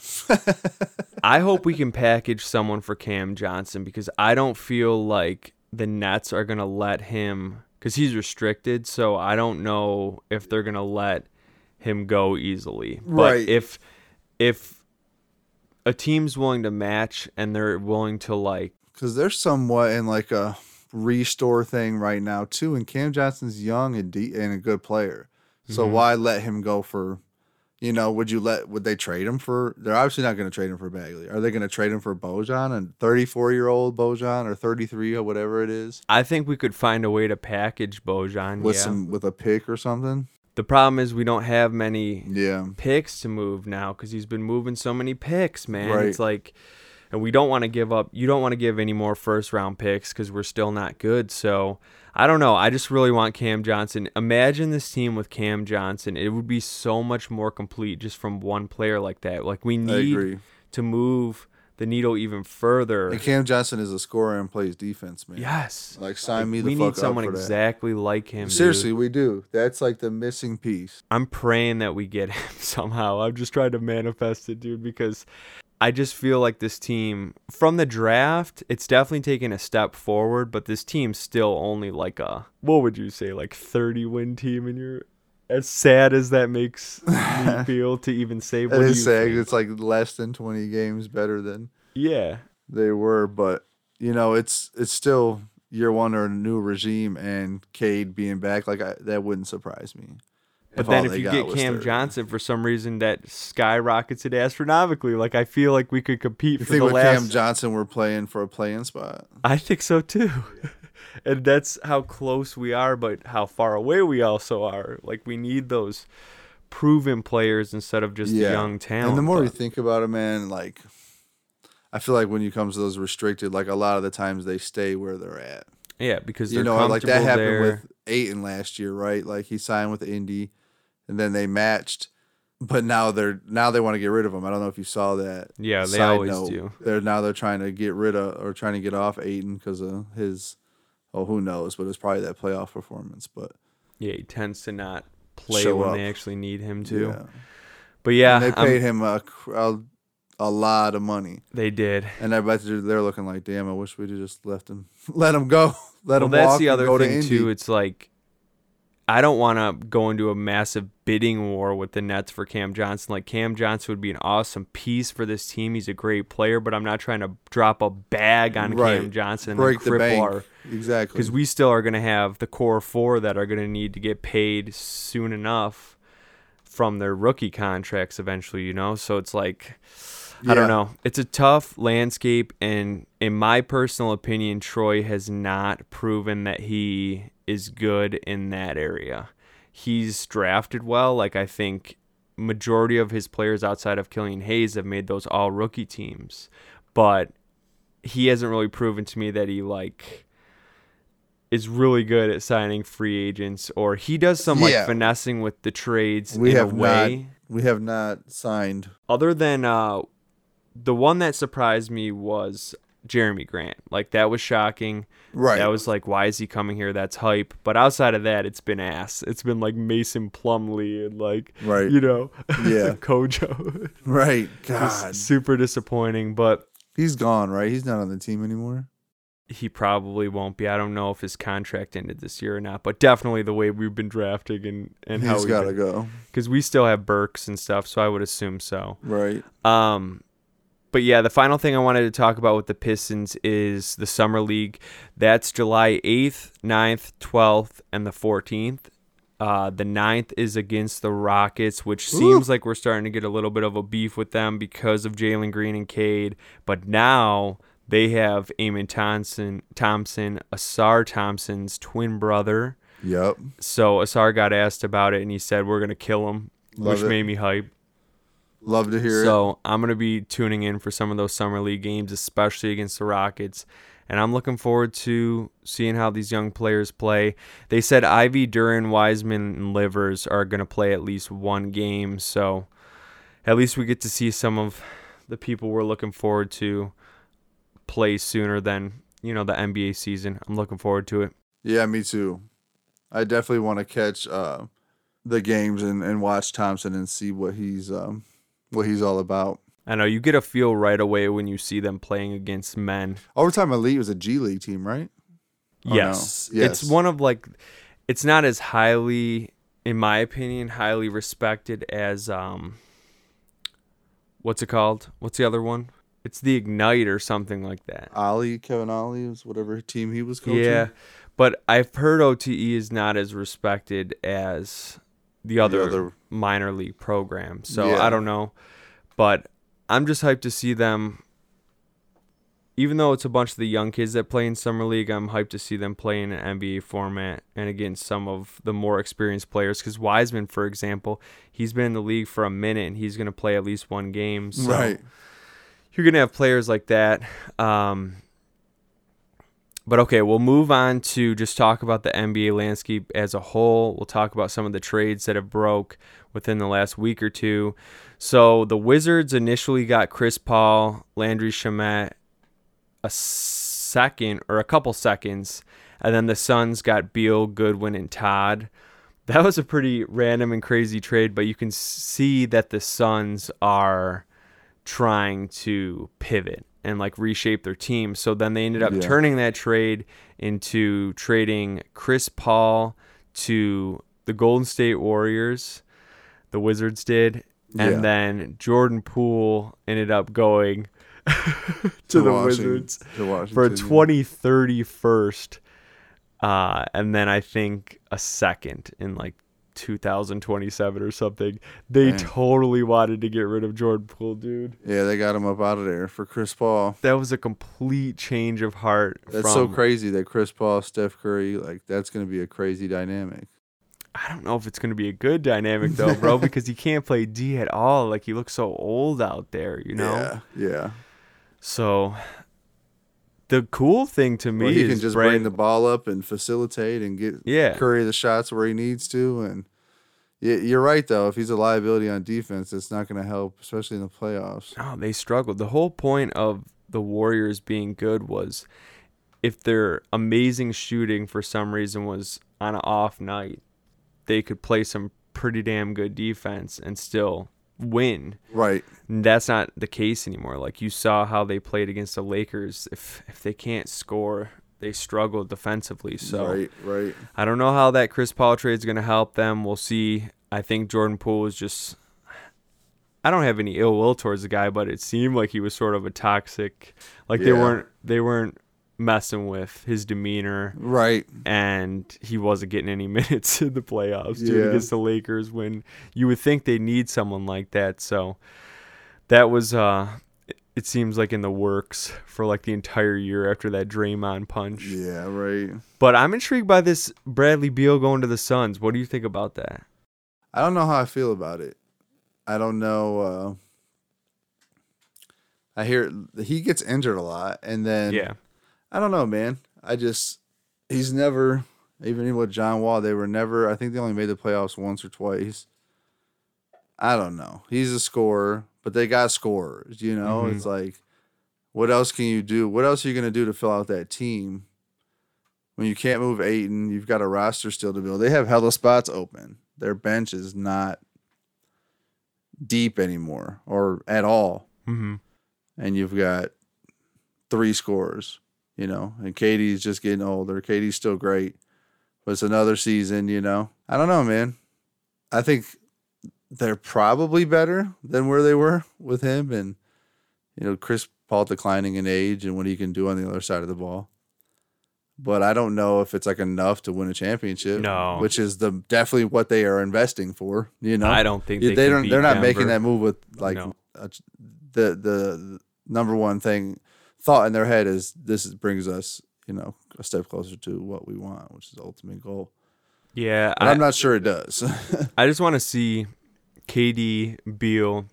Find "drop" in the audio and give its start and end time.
167.51-167.83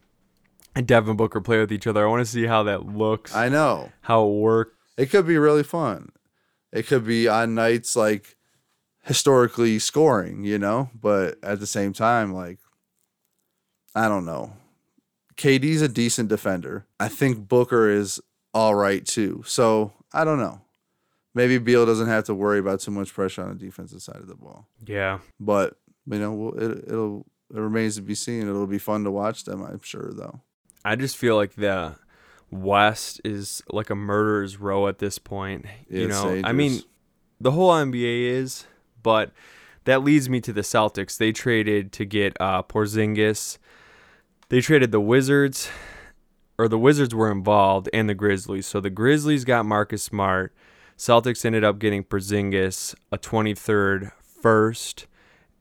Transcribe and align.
and 0.74 0.86
Devin 0.86 1.16
Booker 1.16 1.40
play 1.40 1.58
with 1.58 1.72
each 1.72 1.86
other. 1.86 2.04
I 2.04 2.10
want 2.10 2.24
to 2.24 2.30
see 2.30 2.46
how 2.46 2.64
that 2.64 2.86
looks, 2.86 3.34
I 3.34 3.48
know 3.48 3.92
how 4.02 4.26
it 4.26 4.34
works. 4.34 4.76
it 4.96 5.06
could 5.06 5.26
be 5.26 5.38
really 5.38 5.62
fun. 5.62 6.12
It 6.72 6.86
could 6.86 7.04
be 7.04 7.26
on 7.28 7.54
nights 7.54 7.96
like 7.96 8.36
historically 9.02 9.78
scoring, 9.78 10.44
you 10.44 10.58
know, 10.58 10.90
but 10.94 11.36
at 11.42 11.60
the 11.60 11.66
same 11.66 11.92
time, 11.92 12.32
like 12.32 12.58
I 13.94 14.08
don't 14.08 14.24
know. 14.24 14.52
KD's 15.36 15.80
a 15.80 15.88
decent 15.88 16.28
defender. 16.28 16.86
I 17.00 17.08
think 17.08 17.48
Booker 17.48 17.88
is 17.88 18.20
all 18.54 18.74
right 18.74 19.04
too. 19.04 19.42
So 19.46 19.92
I 20.12 20.24
don't 20.24 20.38
know. 20.38 20.60
Maybe 21.34 21.58
Beal 21.58 21.86
doesn't 21.86 22.08
have 22.08 22.24
to 22.24 22.34
worry 22.34 22.58
about 22.58 22.80
too 22.80 22.90
much 22.90 23.14
pressure 23.14 23.42
on 23.42 23.50
the 23.50 23.54
defensive 23.54 24.02
side 24.02 24.16
of 24.16 24.26
the 24.26 24.34
ball. 24.34 24.66
Yeah, 24.84 25.20
But 25.38 25.76
you 26.10 26.18
know, 26.18 26.50
it, 26.50 26.84
it'll 26.88 27.26
it 27.54 27.58
remains 27.60 27.96
to 27.96 28.02
be 28.02 28.14
seen. 28.14 28.48
It'll 28.48 28.66
be 28.66 28.78
fun 28.78 29.04
to 29.04 29.10
watch 29.10 29.44
them. 29.44 29.62
I'm 29.62 29.80
sure 29.82 30.10
though. 30.12 30.40
I 30.84 30.96
just 30.96 31.16
feel 31.16 31.36
like 31.36 31.54
the 31.54 31.96
West 32.50 33.20
is 33.24 33.62
like 33.70 33.90
a 33.90 33.94
murderer's 33.94 34.58
row 34.58 34.88
at 34.88 34.98
this 34.98 35.18
point. 35.18 35.66
you 35.88 36.06
It's 36.08 36.14
know, 36.22 36.40
I 36.44 36.52
mean, 36.52 36.80
the 37.40 37.52
whole 37.52 37.70
NBA 37.70 38.30
is, 38.30 38.66
but 39.02 39.30
that 39.84 40.02
leads 40.02 40.28
me 40.28 40.40
to 40.40 40.52
the 40.52 40.62
Celtics. 40.62 41.16
They 41.16 41.32
traded 41.32 41.92
to 41.92 42.04
get 42.04 42.36
uh, 42.40 42.62
Porzingis. 42.62 43.58
They 44.48 44.60
traded 44.60 44.90
the 44.90 45.00
Wizards, 45.00 45.70
or 46.60 46.68
the 46.68 46.78
Wizards 46.78 47.14
were 47.14 47.30
involved, 47.30 47.88
and 47.92 48.08
the 48.08 48.14
Grizzlies. 48.14 48.66
So 48.66 48.80
the 48.80 48.90
Grizzlies 48.90 49.44
got 49.44 49.66
Marcus 49.66 50.02
Smart. 50.02 50.54
Celtics 50.96 51.44
ended 51.44 51.64
up 51.64 51.78
getting 51.78 52.04
Porzingis, 52.04 52.94
a 53.10 53.18
23rd 53.18 54.12
first, 54.20 55.06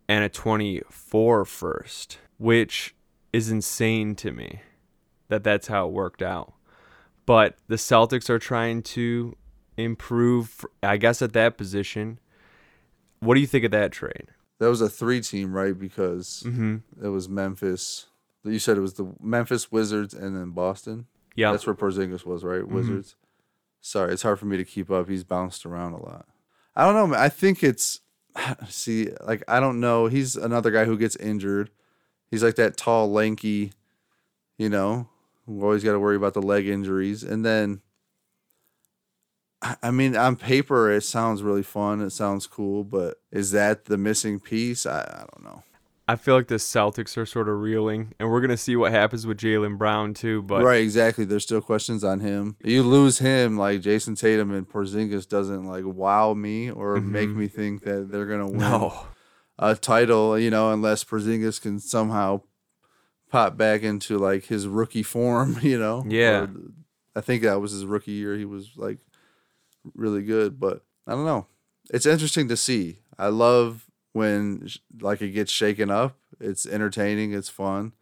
and 0.07 0.23
a 0.23 0.29
24 0.29 1.45
first, 1.45 2.17
which 2.37 2.95
is 3.31 3.49
insane 3.49 4.15
to 4.15 4.31
me 4.31 4.61
that 5.29 5.43
that's 5.43 5.67
how 5.67 5.87
it 5.87 5.91
worked 5.93 6.21
out. 6.21 6.53
But 7.25 7.57
the 7.67 7.75
Celtics 7.75 8.29
are 8.29 8.39
trying 8.39 8.81
to 8.83 9.35
improve, 9.77 10.65
I 10.83 10.97
guess, 10.97 11.21
at 11.21 11.33
that 11.33 11.57
position. 11.57 12.19
What 13.19 13.35
do 13.35 13.39
you 13.41 13.47
think 13.47 13.63
of 13.65 13.71
that 13.71 13.91
trade? 13.91 14.29
That 14.59 14.67
was 14.67 14.81
a 14.81 14.89
three 14.89 15.21
team, 15.21 15.53
right? 15.53 15.77
Because 15.77 16.43
Mm-hmm. 16.45 17.05
it 17.05 17.09
was 17.09 17.29
Memphis. 17.29 18.07
You 18.51 18.59
said 18.59 18.77
it 18.77 18.81
was 18.81 18.93
the 18.95 19.13
Memphis 19.21 19.71
Wizards 19.71 20.13
and 20.13 20.35
then 20.35 20.51
Boston. 20.51 21.07
Yeah. 21.35 21.51
That's 21.51 21.65
where 21.65 21.75
Porzingis 21.75 22.25
was, 22.25 22.43
right? 22.43 22.61
Mhm. 22.61 22.67
Wizards. 22.69 23.15
Sorry, 23.81 24.11
it's 24.11 24.23
hard 24.23 24.39
for 24.39 24.45
me 24.45 24.57
to 24.57 24.65
keep 24.65 24.91
up. 24.91 25.07
He's 25.07 25.23
bounced 25.23 25.65
around 25.65 25.93
a 25.93 26.01
lot. 26.03 26.27
I 26.75 26.85
don't 26.85 26.95
know. 26.95 27.07
Man. 27.07 27.19
I 27.19 27.29
think 27.29 27.63
it's 27.63 28.01
see, 28.67 29.09
like 29.25 29.43
I 29.47 29.59
don't 29.59 29.79
know. 29.79 30.07
He's 30.07 30.35
another 30.35 30.71
guy 30.71 30.85
who 30.85 30.97
gets 30.97 31.15
injured. 31.15 31.69
He's 32.29 32.43
like 32.43 32.55
that 32.55 32.77
tall, 32.77 33.11
lanky, 33.11 33.73
you 34.57 34.69
know, 34.69 35.07
who 35.45 35.63
always 35.63 35.83
got 35.83 35.93
to 35.93 35.99
worry 35.99 36.15
about 36.15 36.33
the 36.35 36.41
leg 36.41 36.67
injuries. 36.67 37.23
And 37.23 37.43
then, 37.43 37.81
I 39.61 39.75
I 39.83 39.91
mean, 39.91 40.15
on 40.15 40.35
paper, 40.35 40.91
it 40.91 41.01
sounds 41.03 41.41
really 41.41 41.63
fun. 41.63 42.01
It 42.01 42.11
sounds 42.11 42.47
cool, 42.47 42.83
but 42.83 43.17
is 43.31 43.51
that 43.51 43.85
the 43.85 43.97
missing 43.97 44.39
piece? 44.39 44.85
I, 44.85 44.99
I 45.01 45.25
don't 45.33 45.43
know. 45.43 45.63
I 46.09 46.15
feel 46.15 46.33
like 46.33 46.47
the 46.47 46.55
Celtics 46.55 47.17
are 47.17 47.25
sort 47.27 47.47
of 47.47 47.59
reeling, 47.59 48.15
and 48.19 48.31
we're 48.31 48.41
gonna 48.41 48.57
see 48.57 48.75
what 48.75 48.91
happens 48.91 49.27
with 49.27 49.37
Jaylen 49.37 49.77
Brown 49.77 50.15
too. 50.15 50.41
But 50.41 50.63
right, 50.63 50.81
exactly. 50.81 51.23
There's 51.23 51.43
still 51.43 51.61
questions 51.61 52.03
on 52.03 52.19
him. 52.19 52.55
You 52.63 52.81
lose 52.81 53.19
him, 53.19 53.59
like 53.59 53.81
Jayson 53.81 54.15
Tatum 54.15 54.51
and 54.51 54.67
Porzingis 54.67 55.29
doesn't 55.29 55.65
like 55.65 55.85
wow 55.85 56.33
me 56.33 56.71
or 56.71 56.97
mm-hmm. 56.97 57.11
make 57.11 57.29
me 57.29 57.47
think 57.47 57.83
that 57.83 58.11
they're 58.11 58.25
gonna 58.25 58.47
win 58.47 58.57
no, 58.57 59.05
a 59.59 59.75
title. 59.75 60.39
You 60.39 60.49
know, 60.49 60.71
unless 60.71 61.03
Porzingis 61.03 61.61
can 61.61 61.79
somehow 61.79 62.41
pop 63.29 63.55
back 63.55 63.83
into 63.83 64.17
like 64.17 64.45
his 64.45 64.67
rookie 64.67 65.03
form. 65.03 65.59
You 65.61 65.77
know, 65.77 66.03
Yeah. 66.07 66.41
Or- 66.41 66.49
I 67.15 67.21
think 67.21 67.43
that 67.43 67.61
was 67.61 67.71
his 67.71 67.85
rookie 67.85 68.13
year. 68.13 68.35
He 68.35 68.45
was 68.45 68.71
like 68.75 68.97
really 69.93 70.23
good, 70.23 70.59
but 70.59 70.83
I 71.05 71.11
don't 71.11 71.25
know. 71.25 71.45
It's 71.91 72.07
interesting 72.07 72.47
to 72.47 72.57
see. 72.57 73.01
I 73.15 73.27
love 73.27 73.88
when 74.13 74.67
like 75.01 75.21
it 75.21 75.29
gets 75.29 75.51
shaken 75.51 75.89
up. 75.89 76.17
It's 76.39 76.65
entertaining. 76.65 77.33
It's 77.33 77.49
fun. 77.49 77.93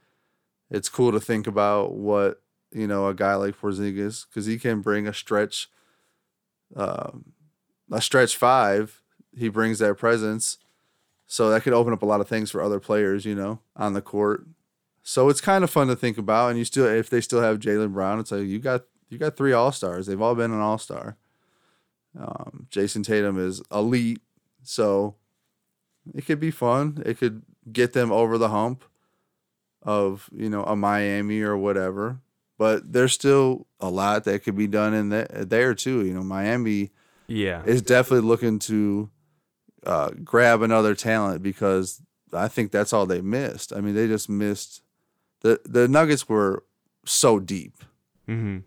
It's 0.70 0.90
cool 0.90 1.12
to 1.12 1.20
think 1.20 1.48
about 1.48 1.94
what 1.94 2.42
you 2.72 2.88
know 2.88 3.08
a 3.08 3.14
guy 3.14 3.36
like 3.36 3.60
Porzingis 3.60 4.26
because 4.28 4.46
he 4.46 4.58
can 4.58 4.82
bring 4.82 5.08
a 5.08 5.14
stretch, 5.14 5.70
um, 6.76 7.34
a 7.92 8.02
stretch 8.02 8.36
five. 8.36 9.02
He 9.36 9.50
brings 9.50 9.80
that 9.80 9.98
presence, 9.98 10.58
so 11.26 11.50
that 11.50 11.64
could 11.64 11.74
open 11.74 11.94
up 11.94 12.02
a 12.02 12.08
lot 12.08 12.22
of 12.22 12.28
things 12.28 12.52
for 12.52 12.62
other 12.62 12.80
players. 12.80 13.26
You 13.26 13.36
know, 13.36 13.60
on 13.76 13.94
the 13.94 14.02
court. 14.02 14.46
So 15.04 15.30
it's 15.30 15.40
kind 15.40 15.64
of 15.64 15.70
fun 15.70 15.88
to 15.88 15.96
think 15.96 16.18
about. 16.18 16.50
And 16.50 16.60
you 16.60 16.66
still, 16.66 16.86
if 16.86 17.10
they 17.10 17.22
still 17.22 17.42
have 17.42 17.60
Jaylen 17.60 17.94
Brown, 17.94 18.20
it's 18.20 18.32
like 18.32 18.44
you 18.44 18.60
got 18.60 18.84
you 19.10 19.18
got 19.18 19.38
three 19.38 19.54
All 19.54 19.72
Stars. 19.72 20.06
They've 20.06 20.22
all 20.22 20.36
been 20.36 20.52
an 20.52 20.60
All 20.60 20.78
Star. 20.78 21.16
Um, 22.20 22.68
Jayson 22.70 23.04
Tatum 23.04 23.40
is 23.40 23.62
elite, 23.72 24.22
so 24.64 25.16
it 26.16 26.26
could 26.26 26.40
be 26.40 26.52
fun. 26.52 27.02
It 27.06 27.18
could 27.18 27.44
get 27.72 27.94
them 27.94 28.12
over 28.12 28.38
the 28.38 28.50
hump 28.50 28.84
of 29.82 30.30
you 30.34 30.50
know 30.50 30.64
a 30.64 30.76
Miami 30.76 31.42
or 31.42 31.58
whatever. 31.58 32.20
But 32.58 32.92
there's 32.92 33.14
still 33.14 33.68
a 33.80 33.90
lot 33.90 34.24
that 34.24 34.44
could 34.44 34.58
be 34.58 34.66
done 34.66 34.96
in 34.96 35.10
the, 35.10 35.28
there 35.48 35.76
too. 35.76 36.04
You 36.04 36.14
know, 36.14 36.24
Miami 36.24 36.92
yeah, 37.28 37.64
is 37.66 37.82
definitely 37.82 38.28
looking 38.28 38.58
to 38.60 39.12
uh, 39.86 40.12
grab 40.24 40.64
another 40.64 40.96
talent 40.96 41.44
because 41.44 42.02
I 42.34 42.48
think 42.48 42.72
that's 42.72 42.94
all 42.94 43.06
they 43.06 43.22
missed. 43.22 43.74
I 43.74 43.82
mean, 43.82 43.94
they 43.94 44.08
just 44.08 44.28
missed 44.30 44.82
the 45.42 45.62
the 45.66 45.88
Nuggets 45.88 46.28
were 46.28 46.64
so 47.06 47.40
deep 47.40 47.84
hmm 48.26 48.58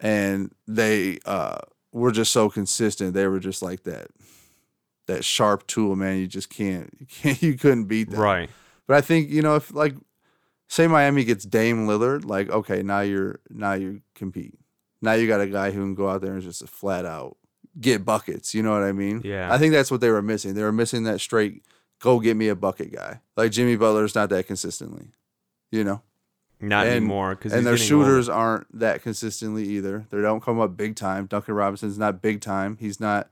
and 0.00 0.52
they 0.66 1.18
uh, 1.24 1.58
were 1.92 2.12
just 2.12 2.32
so 2.32 2.50
consistent. 2.50 3.14
They 3.14 3.26
were 3.26 3.40
just 3.40 3.62
like 3.62 3.84
that 3.84 4.08
that 5.06 5.24
sharp 5.24 5.66
tool, 5.66 5.96
man. 5.96 6.18
You 6.18 6.26
just 6.26 6.50
can't 6.50 6.90
you 6.98 7.06
can't 7.06 7.42
you 7.42 7.54
couldn't 7.58 7.84
beat 7.84 8.10
that. 8.10 8.18
right. 8.18 8.50
But 8.86 8.96
I 8.96 9.00
think 9.00 9.30
you 9.30 9.42
know 9.42 9.56
if 9.56 9.72
like 9.72 9.94
say 10.68 10.86
Miami 10.86 11.24
gets 11.24 11.44
Dame 11.44 11.86
Lillard, 11.86 12.24
like 12.24 12.50
okay, 12.50 12.82
now 12.82 13.00
you're 13.00 13.40
now 13.50 13.72
you 13.74 14.02
compete. 14.14 14.58
Now 15.02 15.12
you 15.12 15.26
got 15.28 15.40
a 15.40 15.46
guy 15.46 15.70
who 15.70 15.80
can 15.80 15.94
go 15.94 16.08
out 16.08 16.22
there 16.22 16.32
and 16.32 16.42
just 16.42 16.66
flat 16.68 17.04
out 17.04 17.36
get 17.80 18.04
buckets. 18.04 18.54
You 18.54 18.62
know 18.62 18.70
what 18.72 18.82
I 18.82 18.92
mean? 18.92 19.20
Yeah. 19.24 19.52
I 19.52 19.58
think 19.58 19.72
that's 19.72 19.90
what 19.90 20.00
they 20.00 20.08
were 20.10 20.22
missing. 20.22 20.54
They 20.54 20.62
were 20.62 20.72
missing 20.72 21.04
that 21.04 21.20
straight 21.20 21.62
go 22.00 22.20
get 22.20 22.36
me 22.36 22.48
a 22.48 22.54
bucket 22.54 22.92
guy. 22.92 23.20
Like 23.36 23.50
Jimmy 23.52 23.76
Butler's 23.76 24.14
not 24.14 24.28
that 24.30 24.46
consistently. 24.46 25.08
You 25.72 25.82
know, 25.84 26.02
Not 26.60 26.86
And- 26.86 26.96
anymore 26.96 27.34
because 27.34 27.52
and 27.52 27.66
their 27.66 27.76
shooters 27.76 28.28
aren't 28.28 28.66
that 28.78 29.02
consistently 29.02 29.64
either. 29.70 30.06
They 30.10 30.20
don't 30.20 30.40
come 30.42 30.60
up 30.60 30.76
big 30.76 30.94
time. 30.96 31.26
Duncan 31.26 31.54
Robinson's 31.54 31.98
not 31.98 32.22
big 32.22 32.40
time. 32.40 32.76
He's 32.80 33.00
not 33.00 33.28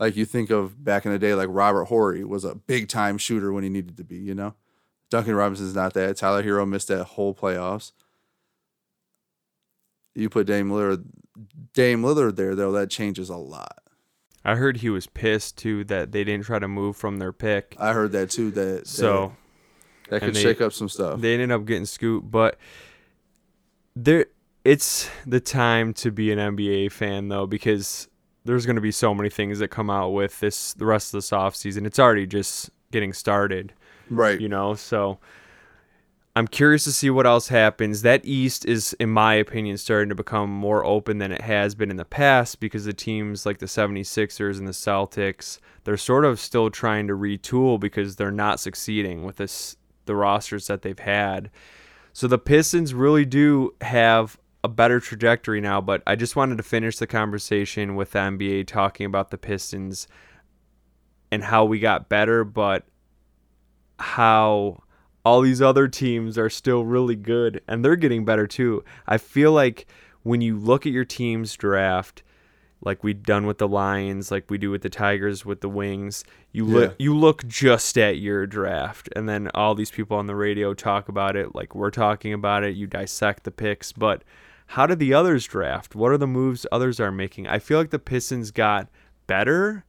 like 0.00 0.16
you 0.16 0.24
think 0.24 0.50
of 0.50 0.82
back 0.82 1.06
in 1.06 1.12
the 1.12 1.18
day, 1.20 1.34
like 1.34 1.48
Robert 1.50 1.84
Horry 1.84 2.24
was 2.24 2.44
a 2.44 2.56
big 2.56 2.88
time 2.88 3.16
shooter 3.18 3.52
when 3.52 3.62
he 3.62 3.70
needed 3.70 3.96
to 3.98 4.04
be. 4.04 4.16
You 4.16 4.34
know, 4.34 4.54
Duncan 5.10 5.36
Robinson's 5.36 5.74
not 5.76 5.94
that. 5.94 6.16
Tyler 6.16 6.42
Herro 6.42 6.66
missed 6.68 6.88
that 6.88 7.04
whole 7.04 7.34
playoffs. 7.34 7.92
You 10.14 10.28
put 10.28 10.46
Dame 10.46 10.70
Lillard, 10.70 11.04
Dame 11.72 12.02
Lillard 12.02 12.36
there 12.36 12.54
though, 12.54 12.72
that 12.72 12.90
changes 12.90 13.28
a 13.28 13.36
lot. 13.36 13.78
I 14.44 14.56
heard 14.56 14.78
he 14.78 14.88
was 14.90 15.06
pissed 15.06 15.56
too 15.58 15.84
that 15.84 16.12
they 16.12 16.24
didn't 16.24 16.46
try 16.46 16.58
to 16.58 16.66
move 16.68 16.96
from 16.96 17.18
their 17.18 17.32
pick. 17.32 17.76
I 17.78 17.92
heard 17.92 18.12
that 18.12 18.30
too. 18.30 18.50
That 18.50 18.86
So 18.86 19.34
that, 20.04 20.20
that 20.20 20.26
could 20.26 20.34
they- 20.34 20.42
shake 20.42 20.60
up 20.60 20.72
some 20.72 20.88
stuff. 20.88 21.20
they 21.20 21.34
ended 21.34 21.50
up 21.52 21.64
getting 21.66 21.86
scooped, 21.86 22.30
but 22.30 22.58
there 23.94 24.26
it's 24.64 25.08
the 25.26 25.40
time 25.40 25.92
to 25.94 26.10
be 26.10 26.30
an 26.32 26.38
NBA 26.38 26.90
fan 26.92 27.28
though 27.28 27.46
because 27.46 28.08
there's 28.50 28.66
going 28.66 28.76
to 28.76 28.82
be 28.82 28.90
so 28.90 29.14
many 29.14 29.30
things 29.30 29.60
that 29.60 29.68
come 29.68 29.88
out 29.88 30.10
with 30.10 30.40
this 30.40 30.74
the 30.74 30.84
rest 30.84 31.14
of 31.14 31.18
this 31.18 31.30
offseason. 31.30 31.86
It's 31.86 32.00
already 32.00 32.26
just 32.26 32.70
getting 32.90 33.12
started, 33.12 33.72
right. 34.10 34.40
you 34.40 34.48
know. 34.48 34.74
So 34.74 35.18
I'm 36.34 36.48
curious 36.48 36.82
to 36.84 36.92
see 36.92 37.10
what 37.10 37.26
else 37.26 37.46
happens. 37.46 38.02
That 38.02 38.24
East 38.24 38.66
is 38.66 38.92
in 38.94 39.08
my 39.10 39.34
opinion 39.34 39.76
starting 39.76 40.08
to 40.08 40.16
become 40.16 40.50
more 40.50 40.84
open 40.84 41.18
than 41.18 41.30
it 41.30 41.42
has 41.42 41.76
been 41.76 41.90
in 41.90 41.96
the 41.96 42.04
past 42.04 42.58
because 42.58 42.84
the 42.86 42.92
teams 42.92 43.46
like 43.46 43.58
the 43.58 43.66
76ers 43.66 44.58
and 44.58 44.66
the 44.66 44.72
Celtics, 44.72 45.60
they're 45.84 45.96
sort 45.96 46.24
of 46.24 46.40
still 46.40 46.70
trying 46.70 47.06
to 47.06 47.14
retool 47.14 47.78
because 47.78 48.16
they're 48.16 48.32
not 48.32 48.58
succeeding 48.58 49.22
with 49.22 49.36
this 49.36 49.76
the 50.06 50.16
rosters 50.16 50.66
that 50.66 50.82
they've 50.82 50.98
had. 50.98 51.52
So 52.12 52.26
the 52.26 52.36
Pistons 52.36 52.94
really 52.94 53.24
do 53.24 53.74
have 53.80 54.39
a 54.62 54.68
better 54.68 55.00
trajectory 55.00 55.60
now, 55.60 55.80
but 55.80 56.02
I 56.06 56.16
just 56.16 56.36
wanted 56.36 56.56
to 56.58 56.62
finish 56.62 56.98
the 56.98 57.06
conversation 57.06 57.94
with 57.96 58.12
the 58.12 58.18
NBA 58.18 58.66
talking 58.66 59.06
about 59.06 59.30
the 59.30 59.38
Pistons 59.38 60.06
and 61.32 61.44
how 61.44 61.64
we 61.64 61.78
got 61.78 62.08
better, 62.08 62.44
but 62.44 62.84
how 63.98 64.82
all 65.24 65.40
these 65.42 65.60
other 65.62 65.88
teams 65.88 66.38
are 66.38 66.50
still 66.50 66.84
really 66.84 67.16
good 67.16 67.60
and 67.68 67.84
they're 67.84 67.96
getting 67.96 68.24
better 68.24 68.46
too. 68.46 68.82
I 69.06 69.18
feel 69.18 69.52
like 69.52 69.86
when 70.22 70.40
you 70.40 70.56
look 70.56 70.86
at 70.86 70.92
your 70.92 71.04
team's 71.04 71.54
draft, 71.56 72.22
like 72.82 73.04
we've 73.04 73.22
done 73.22 73.46
with 73.46 73.58
the 73.58 73.68
Lions, 73.68 74.30
like 74.30 74.50
we 74.50 74.56
do 74.56 74.70
with 74.70 74.80
the 74.82 74.88
Tigers 74.88 75.44
with 75.44 75.60
the 75.60 75.68
Wings, 75.68 76.24
you 76.52 76.66
Yeah. 76.66 76.72
look 76.74 76.94
you 76.98 77.16
look 77.16 77.46
just 77.46 77.98
at 77.98 78.18
your 78.18 78.46
draft 78.46 79.08
and 79.14 79.28
then 79.28 79.50
all 79.54 79.74
these 79.74 79.90
people 79.90 80.16
on 80.16 80.26
the 80.26 80.34
radio 80.34 80.72
talk 80.74 81.08
about 81.08 81.36
it 81.36 81.54
like 81.54 81.74
we're 81.74 81.90
talking 81.90 82.32
about 82.32 82.64
it, 82.64 82.74
you 82.76 82.86
dissect 82.86 83.44
the 83.44 83.50
picks, 83.50 83.92
but 83.92 84.22
how 84.70 84.86
did 84.86 85.00
the 85.00 85.12
others 85.12 85.46
draft? 85.46 85.96
What 85.96 86.12
are 86.12 86.16
the 86.16 86.28
moves 86.28 86.64
others 86.70 87.00
are 87.00 87.10
making? 87.10 87.48
I 87.48 87.58
feel 87.58 87.76
like 87.76 87.90
the 87.90 87.98
Pistons 87.98 88.52
got 88.52 88.86
better, 89.26 89.84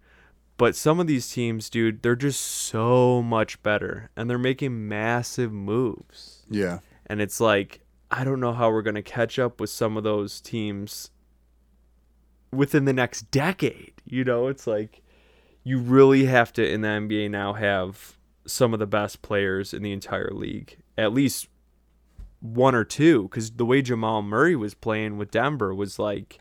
but 0.58 0.76
some 0.76 1.00
of 1.00 1.06
these 1.06 1.32
teams, 1.32 1.70
dude, 1.70 2.02
they're 2.02 2.16
just 2.16 2.42
so 2.42 3.22
much 3.22 3.62
better 3.62 4.10
and 4.16 4.28
they're 4.28 4.40
making 4.40 4.88
massive 4.88 5.54
moves. 5.54 6.48
Yeah. 6.50 6.80
And 7.06 7.22
it's 7.22 7.40
like, 7.40 7.82
I 8.10 8.24
don't 8.24 8.40
know 8.40 8.54
how 8.54 8.72
we're 8.72 8.82
going 8.82 8.96
to 8.96 9.04
catch 9.04 9.38
up 9.38 9.62
with 9.62 9.70
some 9.70 9.98
of 9.98 10.04
those 10.04 10.42
teams 10.42 11.12
within 12.52 12.86
the 12.86 12.94
next 12.94 13.30
decade. 13.30 13.94
You 14.04 14.24
know, 14.24 14.48
it's 14.48 14.66
like 14.66 15.04
you 15.64 15.78
really 15.78 16.26
have 16.26 16.52
to, 16.54 16.68
in 16.68 16.82
the 16.82 16.88
NBA 16.88 17.30
now, 17.30 17.54
have 17.54 18.18
some 18.48 18.74
of 18.74 18.80
the 18.80 18.88
best 18.88 19.22
players 19.22 19.76
in 19.76 19.84
the 19.84 19.92
entire 19.92 20.32
league. 20.32 20.78
At 20.98 21.14
least 21.14 21.50
one 22.42 22.76
or 22.76 22.84
two. 22.84 23.24
Because 23.24 23.52
the 23.52 23.66
way 23.66 23.82
Jamal 23.82 24.22
Murray 24.22 24.56
was 24.56 24.74
playing 24.74 25.18
with 25.18 25.32
Denver 25.32 25.74
was 25.74 25.98
like 25.98 26.40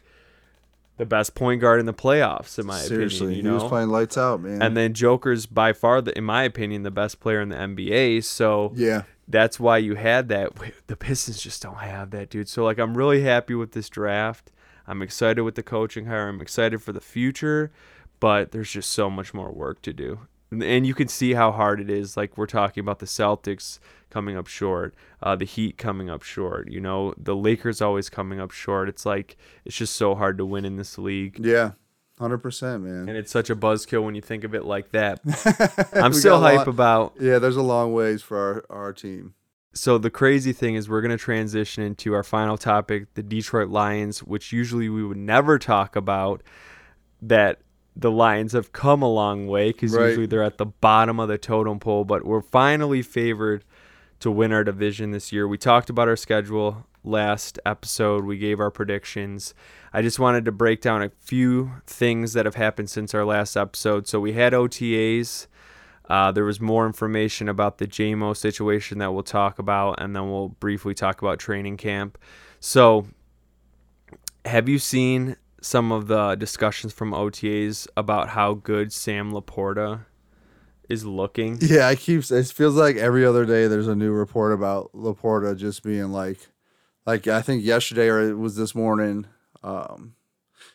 the 0.96 1.06
best 1.06 1.34
point 1.34 1.62
guard 1.62 1.80
in 1.80 1.86
the 1.86 1.94
playoffs, 1.94 2.58
in 2.58 2.66
my 2.66 2.78
Seriously, 2.78 3.28
opinion. 3.28 3.44
You 3.46 3.50
he 3.52 3.54
was 3.54 3.68
playing 3.70 3.88
lights 3.88 4.18
out, 4.18 4.42
man. 4.42 4.60
And 4.60 4.76
then 4.76 4.92
Joker's 4.92 5.46
by 5.46 5.72
far, 5.72 6.02
the, 6.02 6.16
in 6.16 6.24
my 6.24 6.42
opinion, 6.42 6.82
the 6.82 6.90
best 6.90 7.20
player 7.20 7.40
in 7.40 7.48
the 7.48 7.56
NBA. 7.56 8.24
So 8.24 8.72
yeah, 8.74 9.04
that's 9.26 9.58
why 9.58 9.78
you 9.78 9.94
had 9.94 10.28
that. 10.28 10.52
The 10.88 10.96
Pistons 10.96 11.40
just 11.40 11.62
don't 11.62 11.78
have 11.78 12.10
that, 12.10 12.28
dude. 12.28 12.48
So 12.48 12.64
like, 12.64 12.78
I'm 12.78 12.96
really 12.98 13.22
happy 13.22 13.54
with 13.54 13.72
this 13.72 13.88
draft. 13.88 14.50
I'm 14.86 15.00
excited 15.00 15.42
with 15.42 15.54
the 15.54 15.62
coaching 15.62 16.06
hire. 16.06 16.28
I'm 16.28 16.40
excited 16.40 16.82
for 16.82 16.92
the 16.92 17.00
future, 17.00 17.70
but 18.18 18.52
there's 18.52 18.70
just 18.70 18.90
so 18.90 19.08
much 19.08 19.32
more 19.32 19.50
work 19.50 19.80
to 19.82 19.92
do. 19.92 20.26
And- 20.50 20.86
you 20.86 20.94
can 20.94 21.08
see 21.08 21.34
how 21.34 21.52
hard 21.52 21.80
it 21.80 21.88
is. 21.90 22.16
Like 22.16 22.36
we're 22.36 22.46
talking 22.46 22.80
about 22.80 22.98
the 22.98 23.06
Celtics 23.06 23.78
coming 24.10 24.36
up 24.36 24.46
short, 24.48 24.94
uh, 25.22 25.36
the 25.36 25.44
Heat 25.44 25.78
coming 25.78 26.10
up 26.10 26.22
short. 26.22 26.70
You 26.70 26.80
know, 26.80 27.14
the 27.16 27.36
Lakers 27.36 27.80
always 27.80 28.10
coming 28.10 28.40
up 28.40 28.50
short. 28.50 28.88
It's 28.88 29.06
like 29.06 29.36
it's 29.64 29.76
just 29.76 29.94
so 29.96 30.14
hard 30.14 30.38
to 30.38 30.44
win 30.44 30.64
in 30.64 30.76
this 30.76 30.98
league. 30.98 31.38
yeah, 31.40 31.72
hundred 32.18 32.38
percent, 32.38 32.82
man. 32.82 33.08
And 33.08 33.16
it's 33.16 33.30
such 33.30 33.48
a 33.50 33.54
buzzkill 33.56 34.02
when 34.04 34.14
you 34.16 34.20
think 34.22 34.42
of 34.44 34.54
it 34.54 34.64
like 34.64 34.90
that. 34.92 35.20
I'm 35.94 36.12
still 36.12 36.40
hype 36.40 36.58
lot- 36.58 36.68
about 36.68 37.14
Yeah, 37.20 37.38
there's 37.38 37.56
a 37.56 37.62
long 37.62 37.92
ways 37.92 38.20
for 38.22 38.64
our, 38.70 38.78
our 38.84 38.92
team. 38.92 39.34
So 39.72 39.98
the 39.98 40.10
crazy 40.10 40.52
thing 40.52 40.74
is 40.74 40.88
we're 40.88 41.00
going 41.00 41.16
to 41.16 41.16
transition 41.16 41.84
into 41.84 42.12
our 42.12 42.24
final 42.24 42.58
topic, 42.58 43.14
the 43.14 43.22
Detroit 43.22 43.68
Lions, 43.68 44.18
which 44.20 44.50
usually 44.52 44.88
we 44.88 45.04
would 45.04 45.16
never 45.16 45.60
talk 45.60 45.94
about 45.94 46.42
that 47.22 47.60
the 48.00 48.10
Lions 48.10 48.52
have 48.52 48.72
come 48.72 49.02
a 49.02 49.08
long 49.08 49.46
way 49.46 49.72
cuz 49.72 49.94
Right. 49.94 50.08
usually 50.08 50.26
they're 50.26 50.42
at 50.42 50.58
the 50.58 50.66
bottom 50.66 51.20
of 51.20 51.28
the 51.28 51.38
totem 51.38 51.78
pole, 51.78 52.04
but 52.04 52.24
we're 52.24 52.40
finally 52.40 53.02
favored 53.02 53.64
to 54.20 54.30
win 54.30 54.52
our 54.52 54.64
division 54.64 55.10
this 55.12 55.32
year. 55.32 55.46
We 55.46 55.58
talked 55.58 55.88
about 55.90 56.08
our 56.08 56.16
schedule 56.16 56.86
last 57.04 57.58
episode. 57.64 58.24
We 58.24 58.36
gave 58.36 58.60
our 58.60 58.70
predictions. 58.70 59.54
I 59.92 60.02
just 60.02 60.18
wanted 60.18 60.44
to 60.44 60.52
break 60.52 60.80
down 60.82 61.02
a 61.02 61.10
few 61.18 61.72
things 61.86 62.34
that 62.34 62.44
have 62.44 62.54
happened 62.56 62.90
since 62.90 63.14
our 63.14 63.24
last 63.24 63.56
episode. 63.56 64.06
So 64.06 64.20
we 64.20 64.32
had 64.32 64.52
OTAs. 64.52 65.46
Uh, 66.08 66.32
there 66.32 66.44
was 66.44 66.60
more 66.60 66.86
information 66.86 67.48
about 67.48 67.78
the 67.78 67.86
Jamo 67.86 68.36
situation 68.36 68.98
that 68.98 69.12
we'll 69.14 69.22
talk 69.22 69.58
about, 69.58 70.00
and 70.00 70.14
then 70.16 70.28
we'll 70.30 70.48
briefly 70.48 70.92
talk 70.92 71.22
about 71.22 71.38
training 71.38 71.76
camp. 71.76 72.18
So, 72.58 73.06
have 74.44 74.68
you 74.68 74.78
seen 74.78 75.36
some 75.60 75.92
of 75.92 76.06
the 76.06 76.34
discussions 76.34 76.92
from 76.92 77.12
OTAs 77.12 77.86
about 77.96 78.30
how 78.30 78.54
good 78.54 78.92
Sam 78.92 79.32
LaPorta 79.32 80.06
is 80.88 81.04
looking? 81.04 81.58
Yeah, 81.62 81.86
I 81.86 81.94
keep. 81.94 82.28
It 82.30 82.46
feels 82.46 82.74
like 82.74 82.96
every 82.96 83.24
other 83.24 83.44
day 83.44 83.66
there's 83.66 83.88
a 83.88 83.94
new 83.94 84.10
report 84.10 84.52
about 84.52 84.92
Laporta 84.92 85.56
just 85.56 85.82
being 85.82 86.10
like, 86.10 86.48
like 87.06 87.26
I 87.28 87.42
think 87.42 87.62
yesterday 87.62 88.08
or 88.08 88.20
it 88.20 88.34
was 88.34 88.56
this 88.56 88.74
morning. 88.74 89.26
Um, 89.62 90.14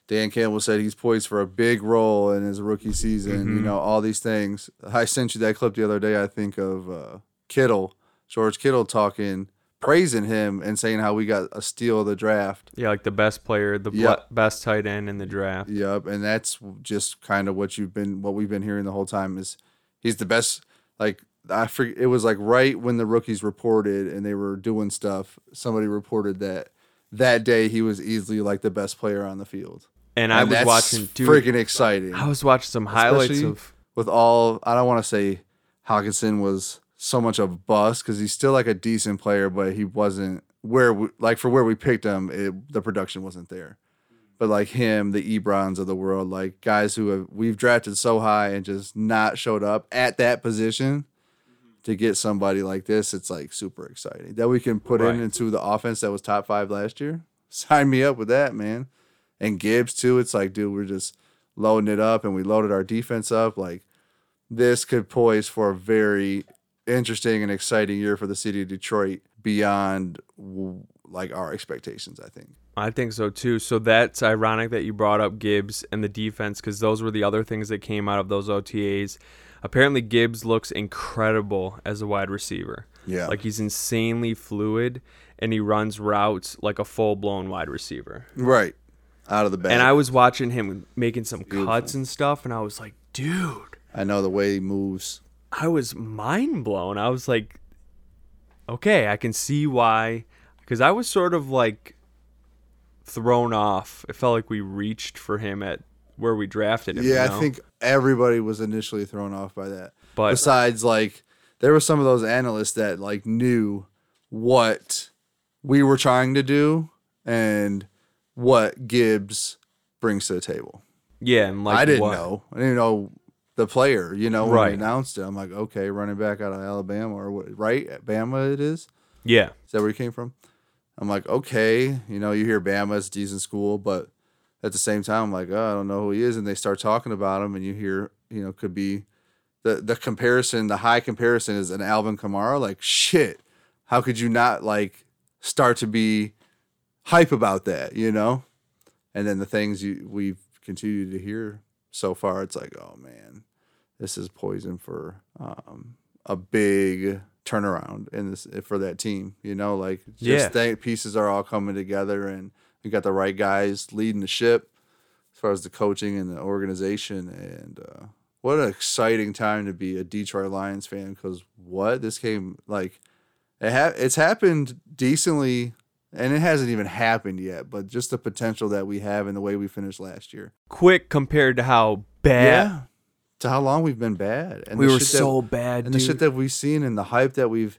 Dan 0.08 0.30
Campbell 0.30 0.60
said 0.60 0.80
he's 0.80 0.96
poised 0.96 1.28
for 1.28 1.42
a 1.42 1.48
big 1.48 1.82
role 1.82 2.32
in 2.32 2.44
his 2.44 2.62
rookie 2.62 2.94
season. 2.94 3.56
You 3.56 3.62
know 3.62 3.80
all 3.80 4.02
these 4.02 4.20
things. 4.20 4.70
I 4.86 5.06
sent 5.06 5.34
you 5.36 5.42
that 5.42 5.56
clip 5.56 5.76
the 5.76 5.84
other 5.84 6.00
day. 6.00 6.22
I 6.22 6.28
think 6.28 6.58
of 6.58 6.90
uh, 6.90 7.18
Kittle, 7.50 7.96
George 8.28 8.60
Kittle 8.60 8.86
talking, 8.86 9.50
praising 9.86 10.26
him 10.26 10.62
and 10.62 10.78
saying 10.78 11.00
how 11.00 11.14
we 11.14 11.26
got 11.26 11.48
a 11.52 11.62
steal 11.62 12.02
of 12.02 12.08
the 12.08 12.16
draft. 12.16 12.72
Yeah, 12.76 12.90
like 12.90 13.04
the 13.04 13.12
best 13.12 13.44
player, 13.46 13.78
the 13.78 13.92
ble- 13.92 14.24
best 14.32 14.64
tight 14.64 14.86
end 14.86 15.10
in 15.10 15.20
the 15.20 15.26
draft. 15.26 15.70
Yep, 15.70 16.08
and 16.08 16.24
that's 16.24 16.60
just 16.82 17.22
kind 17.22 17.48
of 17.48 17.56
what 17.56 17.78
you've 17.78 17.94
been, 17.94 18.22
what 18.22 18.34
we've 18.34 18.50
been 18.50 18.64
hearing 18.64 18.86
the 18.86 18.92
whole 18.92 19.06
time 19.06 19.38
is 19.38 19.58
he's 20.00 20.18
the 20.18 20.26
best. 20.26 20.66
Like 21.00 21.22
I 21.50 21.68
forget, 21.68 21.98
it 21.98 22.08
was 22.08 22.24
like 22.24 22.38
right 22.40 22.80
when 22.80 22.98
the 22.98 23.06
rookies 23.06 23.44
reported 23.44 24.08
and 24.08 24.26
they 24.26 24.34
were 24.34 24.56
doing 24.56 24.90
stuff. 24.90 25.40
Somebody 25.54 25.88
reported 25.88 26.40
that 26.40 26.70
that 27.12 27.44
day 27.44 27.68
he 27.68 27.82
was 27.82 28.02
easily 28.02 28.42
like 28.42 28.62
the 28.62 28.72
best 28.72 28.98
player 28.98 29.26
on 29.26 29.38
the 29.38 29.46
field. 29.46 29.88
And 30.18 30.34
I 30.34 30.46
was 30.46 30.66
watching, 30.66 31.10
dude. 31.14 31.28
freaking 31.28 31.56
exciting. 31.56 32.14
I 32.14 32.28
was 32.28 32.44
watching 32.44 32.70
some 32.70 32.86
highlights 32.86 33.32
Especially 33.32 33.50
of. 33.50 33.74
with 33.96 34.08
all, 34.08 34.60
I 34.64 34.74
don't 34.74 34.88
want 34.88 35.04
to 35.04 35.08
say 35.08 35.42
Hockenson 35.88 36.42
was 36.42 36.80
so 36.98 37.20
much 37.22 37.40
of 37.40 37.52
a 37.52 37.56
bust 37.58 38.04
because 38.04 38.20
he's 38.20 38.32
still 38.32 38.52
like 38.54 38.68
a 38.68 38.74
decent 38.74 39.20
player, 39.22 39.50
but 39.50 39.74
he 39.74 39.84
wasn't 39.86 40.44
where 40.62 40.94
we, 40.94 41.10
like 41.20 41.38
for 41.38 41.50
where 41.50 41.64
we 41.64 41.76
picked 41.76 42.06
him, 42.06 42.30
it, 42.32 42.72
the 42.72 42.82
production 42.82 43.22
wasn't 43.22 43.50
there. 43.50 43.78
But 44.38 44.50
like 44.50 44.70
him, 44.70 45.12
the 45.12 45.40
Ebrons 45.40 45.80
of 45.80 45.88
the 45.88 45.96
world, 45.96 46.30
like 46.30 46.60
guys 46.62 46.96
who 46.96 47.08
have 47.10 47.28
we've 47.30 47.56
drafted 47.58 47.98
so 47.98 48.20
high 48.20 48.50
and 48.50 48.66
just 48.66 48.96
not 48.96 49.38
showed 49.38 49.64
up 49.64 49.88
at 49.92 50.18
that 50.18 50.42
position 50.44 51.06
to 51.84 51.96
get 51.96 52.18
somebody 52.18 52.62
like 52.64 52.86
this, 52.86 53.14
it's 53.14 53.30
like 53.30 53.54
super 53.54 53.86
exciting 53.86 54.34
that 54.36 54.50
we 54.50 54.60
can 54.60 54.80
put 54.80 55.02
Right. 55.02 55.16
in 55.16 55.22
into 55.22 55.50
the 55.50 55.62
offense 55.62 56.02
that 56.02 56.12
was 56.12 56.22
top 56.22 56.48
five 56.48 56.70
last 56.72 57.00
year. 57.00 57.22
Sign 57.50 57.90
me 57.90 58.04
up 58.04 58.18
with 58.18 58.28
that, 58.28 58.54
man. 58.56 58.88
And 59.40 59.60
Gibbs 59.60 59.94
too. 59.94 60.18
It's 60.20 60.34
like, 60.34 60.52
dude, 60.52 60.74
we're 60.74 60.86
just 60.86 61.16
loading 61.56 61.94
it 61.94 62.00
up, 62.00 62.26
and 62.26 62.34
we 62.36 62.44
loaded 62.44 62.72
our 62.72 62.84
defense 62.84 63.32
up. 63.32 63.58
Like 63.58 63.84
this 64.50 64.84
could 64.84 65.08
poise 65.10 65.48
for 65.48 65.70
a 65.70 65.76
very 65.76 66.44
interesting 66.88 67.44
and 67.44 67.52
exciting 67.52 67.98
year 68.00 68.18
for 68.18 68.28
the 68.28 68.36
city 68.36 68.62
of 68.62 68.68
Detroit 68.68 69.22
beyond 69.42 70.20
like 71.08 71.36
our 71.36 71.54
expectations. 71.54 72.20
I 72.20 72.30
think. 72.30 72.50
I 72.78 72.90
think 72.90 73.14
so 73.14 73.30
too. 73.30 73.60
So 73.60 73.80
that's 73.80 74.22
ironic 74.22 74.72
that 74.72 74.84
you 74.84 74.94
brought 74.94 75.22
up 75.22 75.40
Gibbs 75.40 75.86
and 75.92 76.04
the 76.04 76.10
defense 76.10 76.60
because 76.60 76.80
those 76.80 77.02
were 77.02 77.12
the 77.12 77.24
other 77.24 77.44
things 77.44 77.70
that 77.70 77.80
came 77.80 78.10
out 78.10 78.20
of 78.20 78.28
those 78.30 78.50
OTAs. 78.50 79.18
Apparently, 79.64 80.02
Gibbs 80.02 80.46
looks 80.46 80.72
incredible 80.72 81.80
as 81.86 82.02
a 82.02 82.08
wide 82.08 82.30
receiver. 82.30 82.86
Yeah. 83.08 83.28
Like 83.28 83.42
he's 83.42 83.60
insanely 83.60 84.34
fluid 84.34 85.02
and 85.40 85.54
he 85.54 85.60
runs 85.60 86.00
routes 86.00 86.58
like 86.62 86.80
a 86.80 86.86
full 86.86 87.16
blown 87.16 87.50
wide 87.50 87.70
receiver. 87.70 88.26
Right. 88.36 88.76
Out 89.30 89.46
of 89.46 89.52
the 89.52 89.58
bag. 89.58 89.72
And 89.72 89.82
I 89.82 89.92
was 89.94 90.12
watching 90.12 90.52
him 90.52 90.86
making 90.96 91.24
some 91.24 91.40
Beautiful. 91.40 91.66
cuts 91.66 91.94
and 91.96 92.08
stuff, 92.08 92.46
and 92.46 92.54
I 92.54 92.60
was 92.62 92.80
like, 92.80 92.94
dude, 93.12 93.78
I 93.94 94.04
know 94.04 94.22
the 94.22 94.30
way 94.30 94.54
he 94.54 94.60
moves. 94.60 95.22
I 95.58 95.68
was 95.68 95.96
mind 95.96 96.64
blown. 96.66 96.98
I 96.98 97.10
was 97.10 97.28
like, 97.28 97.60
okay, 98.68 99.08
I 99.08 99.18
can 99.18 99.34
see 99.34 99.66
why. 99.68 100.26
Because 100.60 100.82
I 100.82 100.92
was 100.92 101.08
sort 101.08 101.34
of 101.34 101.50
like 101.50 101.96
thrown 103.04 103.54
off. 103.54 104.06
It 104.10 104.16
felt 104.16 104.34
like 104.34 104.50
we 104.50 104.62
reached 104.62 105.18
for 105.18 105.38
him 105.38 105.62
at 105.64 105.82
where 106.18 106.36
we 106.36 106.48
drafted 106.48 106.98
him. 106.98 107.04
you 107.04 107.14
Yeah, 107.14 107.28
know? 107.28 107.38
I 107.38 107.40
think 107.40 107.60
everybody 107.82 108.40
was 108.40 108.60
initially 108.62 109.06
thrown 109.06 109.34
off 109.34 109.54
by 109.54 109.68
that. 109.70 109.94
But- 110.16 110.32
besides, 110.32 110.84
like, 110.84 111.24
there 111.60 111.72
were 111.72 111.80
some 111.80 112.00
of 112.00 112.06
those 112.06 112.24
analysts 112.24 112.74
that 112.74 113.00
like 113.00 113.26
knew 113.26 113.86
what 114.30 115.10
we 115.64 115.82
were 115.84 115.98
trying 115.98 116.34
to 116.34 116.44
do 116.44 116.90
and 117.26 117.88
what 118.34 118.88
Gibbs 118.88 119.58
brings 120.02 120.28
to 120.28 120.34
the 120.34 120.42
table. 120.42 120.84
Yeah, 121.22 121.48
and 121.48 121.64
like 121.64 121.78
I 121.78 121.86
didn't 121.86 122.02
what- 122.02 122.14
know. 122.14 122.44
I 122.54 122.58
didn't 122.60 122.76
know 122.76 123.12
the 123.56 123.68
player. 123.68 124.14
You 124.14 124.30
know, 124.30 124.46
when 124.46 124.54
Right. 124.56 124.74
announced 124.74 125.18
it, 125.18 125.22
I'm 125.24 125.36
like, 125.36 125.52
okay, 125.52 125.90
running 125.90 126.16
back 126.16 126.42
out 126.42 126.54
of 126.54 126.60
Alabama 126.62 127.16
or 127.16 127.32
what? 127.32 127.58
Right, 127.58 127.88
Bama 128.06 128.54
it 128.54 128.60
is. 128.60 128.88
Yeah, 129.24 129.50
Is 129.66 129.72
that 129.72 129.80
where 129.82 129.90
he 129.90 129.94
came 129.96 130.12
from? 130.12 130.34
I'm 130.98 131.10
like, 131.10 131.28
okay, 131.28 132.00
you 132.08 132.20
know, 132.20 132.32
you 132.32 132.46
hear 132.46 132.62
Bama, 132.62 132.98
it's 132.98 133.08
a 133.08 133.12
decent 133.12 133.42
school, 133.42 133.78
but 133.78 134.10
at 134.64 134.72
the 134.72 134.78
same 134.78 135.04
time, 135.04 135.24
I'm 135.24 135.32
like, 135.34 135.50
oh, 135.50 135.72
I 135.72 135.74
don't 135.74 135.88
know 135.88 136.02
who 136.04 136.12
he 136.12 136.22
is, 136.22 136.38
and 136.38 136.46
they 136.48 136.56
start 136.56 136.80
talking 136.80 137.12
about 137.12 137.42
him, 137.42 137.56
and 137.56 137.66
you 137.66 137.74
hear, 137.74 138.12
you 138.30 138.44
know, 138.44 138.52
could 138.54 138.74
be 138.74 139.06
the 139.64 139.76
the 139.82 139.96
comparison, 139.96 140.68
the 140.68 140.78
high 140.78 141.00
comparison 141.00 141.56
is 141.56 141.72
an 141.72 141.82
Alvin 141.82 142.18
Kamara. 142.18 142.60
Like, 142.62 142.82
shit, 142.82 143.42
how 143.86 144.02
could 144.02 144.20
you 144.20 144.30
not 144.30 144.64
like 144.64 145.06
start 145.40 145.78
to 145.78 145.88
be 145.88 146.34
hype 147.06 147.32
about 147.32 147.66
that, 147.66 147.96
you 147.96 148.12
know? 148.12 148.44
And 149.14 149.26
then 149.28 149.40
the 149.40 149.46
things 149.46 149.82
you 149.82 150.08
we've 150.10 150.38
continued 150.64 151.12
to 151.12 151.20
hear 151.20 151.62
so 151.92 152.14
far, 152.14 152.44
it's 152.44 152.56
like, 152.56 152.74
oh 152.80 152.96
man, 152.98 153.44
this 154.00 154.18
is 154.18 154.28
poison 154.30 154.78
for 154.78 155.22
um, 155.40 155.96
a 156.26 156.36
big 156.36 157.22
turnaround 157.46 158.12
in 158.14 158.32
this 158.32 158.48
for 158.64 158.78
that 158.80 158.98
team. 158.98 159.36
You 159.44 159.56
know, 159.56 159.76
like 159.78 160.02
Yeah. 160.18 160.38
just 160.38 160.54
the 160.54 160.78
pieces 160.80 161.16
are 161.16 161.30
all 161.30 161.44
coming 161.44 161.76
together, 161.76 162.28
and 162.28 162.52
we 162.84 162.90
got 162.90 163.04
the 163.04 163.12
right 163.12 163.36
guys 163.36 163.92
leading 163.94 164.22
the 164.22 164.28
ship 164.28 164.70
as 165.34 165.40
far 165.40 165.52
as 165.52 165.62
the 165.64 165.70
coaching 165.70 166.18
and 166.18 166.30
the 166.36 166.40
organization. 166.40 167.30
And 167.30 167.80
uh, 167.80 168.06
what 168.42 168.60
an 168.60 168.70
exciting 168.70 169.34
time 169.34 169.66
to 169.66 169.74
be 169.74 169.98
a 169.98 170.04
Detroit 170.04 170.52
Lions 170.52 170.88
fan 170.88 171.14
because 171.14 171.44
what 171.56 172.02
this 172.02 172.18
came 172.18 172.58
like 172.68 173.00
it 173.62 173.72
ha- 173.72 173.94
it's 173.96 174.16
happened 174.16 174.80
decently. 174.96 175.74
And 176.18 176.32
it 176.34 176.40
hasn't 176.40 176.70
even 176.70 176.86
happened 176.86 177.42
yet, 177.42 177.70
but 177.70 177.88
just 177.90 178.10
the 178.10 178.18
potential 178.18 178.70
that 178.70 178.88
we 178.88 179.02
have 179.02 179.28
in 179.28 179.36
the 179.36 179.42
way 179.42 179.58
we 179.58 179.68
finished 179.68 180.00
last 180.00 180.32
year. 180.34 180.54
quick 180.70 181.10
compared 181.10 181.58
to 181.58 181.64
how 181.64 182.06
bad 182.22 182.88
To 183.40 183.50
how 183.50 183.60
long 183.62 183.84
we've 183.84 184.00
been 184.00 184.16
bad. 184.16 184.64
And 184.68 184.80
we 184.80 184.86
were 184.86 184.94
shit 184.94 185.00
that- 185.02 185.06
so 185.18 185.42
bad, 185.42 185.86
and 185.86 185.92
dude. 185.94 186.02
the 186.02 186.06
shit 186.06 186.20
that 186.20 186.34
we've 186.34 186.52
seen 186.52 186.84
and 186.84 186.98
the 186.98 187.06
hype 187.06 187.34
that 187.34 187.50
we've 187.50 187.78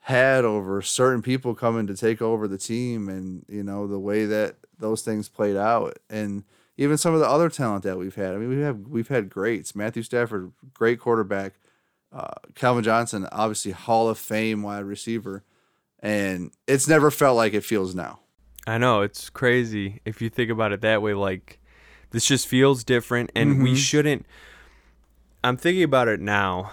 had 0.00 0.44
over 0.44 0.80
certain 0.82 1.22
people 1.22 1.54
coming 1.54 1.86
to 1.86 1.94
take 1.96 2.20
over 2.22 2.46
the 2.48 2.56
team 2.58 3.08
and 3.08 3.44
you 3.48 3.62
know 3.62 3.86
the 3.86 3.98
way 3.98 4.24
that 4.26 4.56
those 4.78 5.02
things 5.02 5.28
played 5.28 5.56
out 5.56 5.98
and 6.08 6.44
even 6.76 6.96
some 6.96 7.12
of 7.12 7.20
the 7.20 7.28
other 7.28 7.48
talent 7.50 7.82
that 7.84 7.98
we've 7.98 8.14
had. 8.14 8.34
I 8.34 8.38
mean, 8.38 8.48
we 8.50 8.60
have 8.60 8.78
we've 8.88 9.08
had 9.08 9.28
greats. 9.30 9.74
Matthew 9.74 10.02
Stafford, 10.02 10.52
great 10.74 11.00
quarterback. 11.00 11.54
Uh, 12.12 12.28
Calvin 12.54 12.84
Johnson, 12.84 13.26
obviously 13.32 13.72
Hall 13.72 14.08
of 14.08 14.16
Fame 14.18 14.62
wide 14.62 14.84
receiver, 14.84 15.42
and 16.00 16.52
it's 16.66 16.86
never 16.88 17.10
felt 17.10 17.36
like 17.36 17.54
it 17.54 17.64
feels 17.64 17.94
now. 17.94 18.20
I 18.66 18.78
know 18.78 19.00
it's 19.02 19.28
crazy 19.30 20.00
if 20.04 20.20
you 20.22 20.28
think 20.30 20.50
about 20.50 20.72
it 20.72 20.80
that 20.82 21.02
way. 21.02 21.14
Like 21.14 21.58
this 22.10 22.24
just 22.26 22.46
feels 22.46 22.84
different, 22.84 23.30
and 23.34 23.62
we 23.62 23.72
Mhm. 23.72 23.76
shouldn't. 23.76 24.26
I'm 25.42 25.56
thinking 25.56 25.82
about 25.82 26.08
it 26.08 26.20
now. 26.20 26.72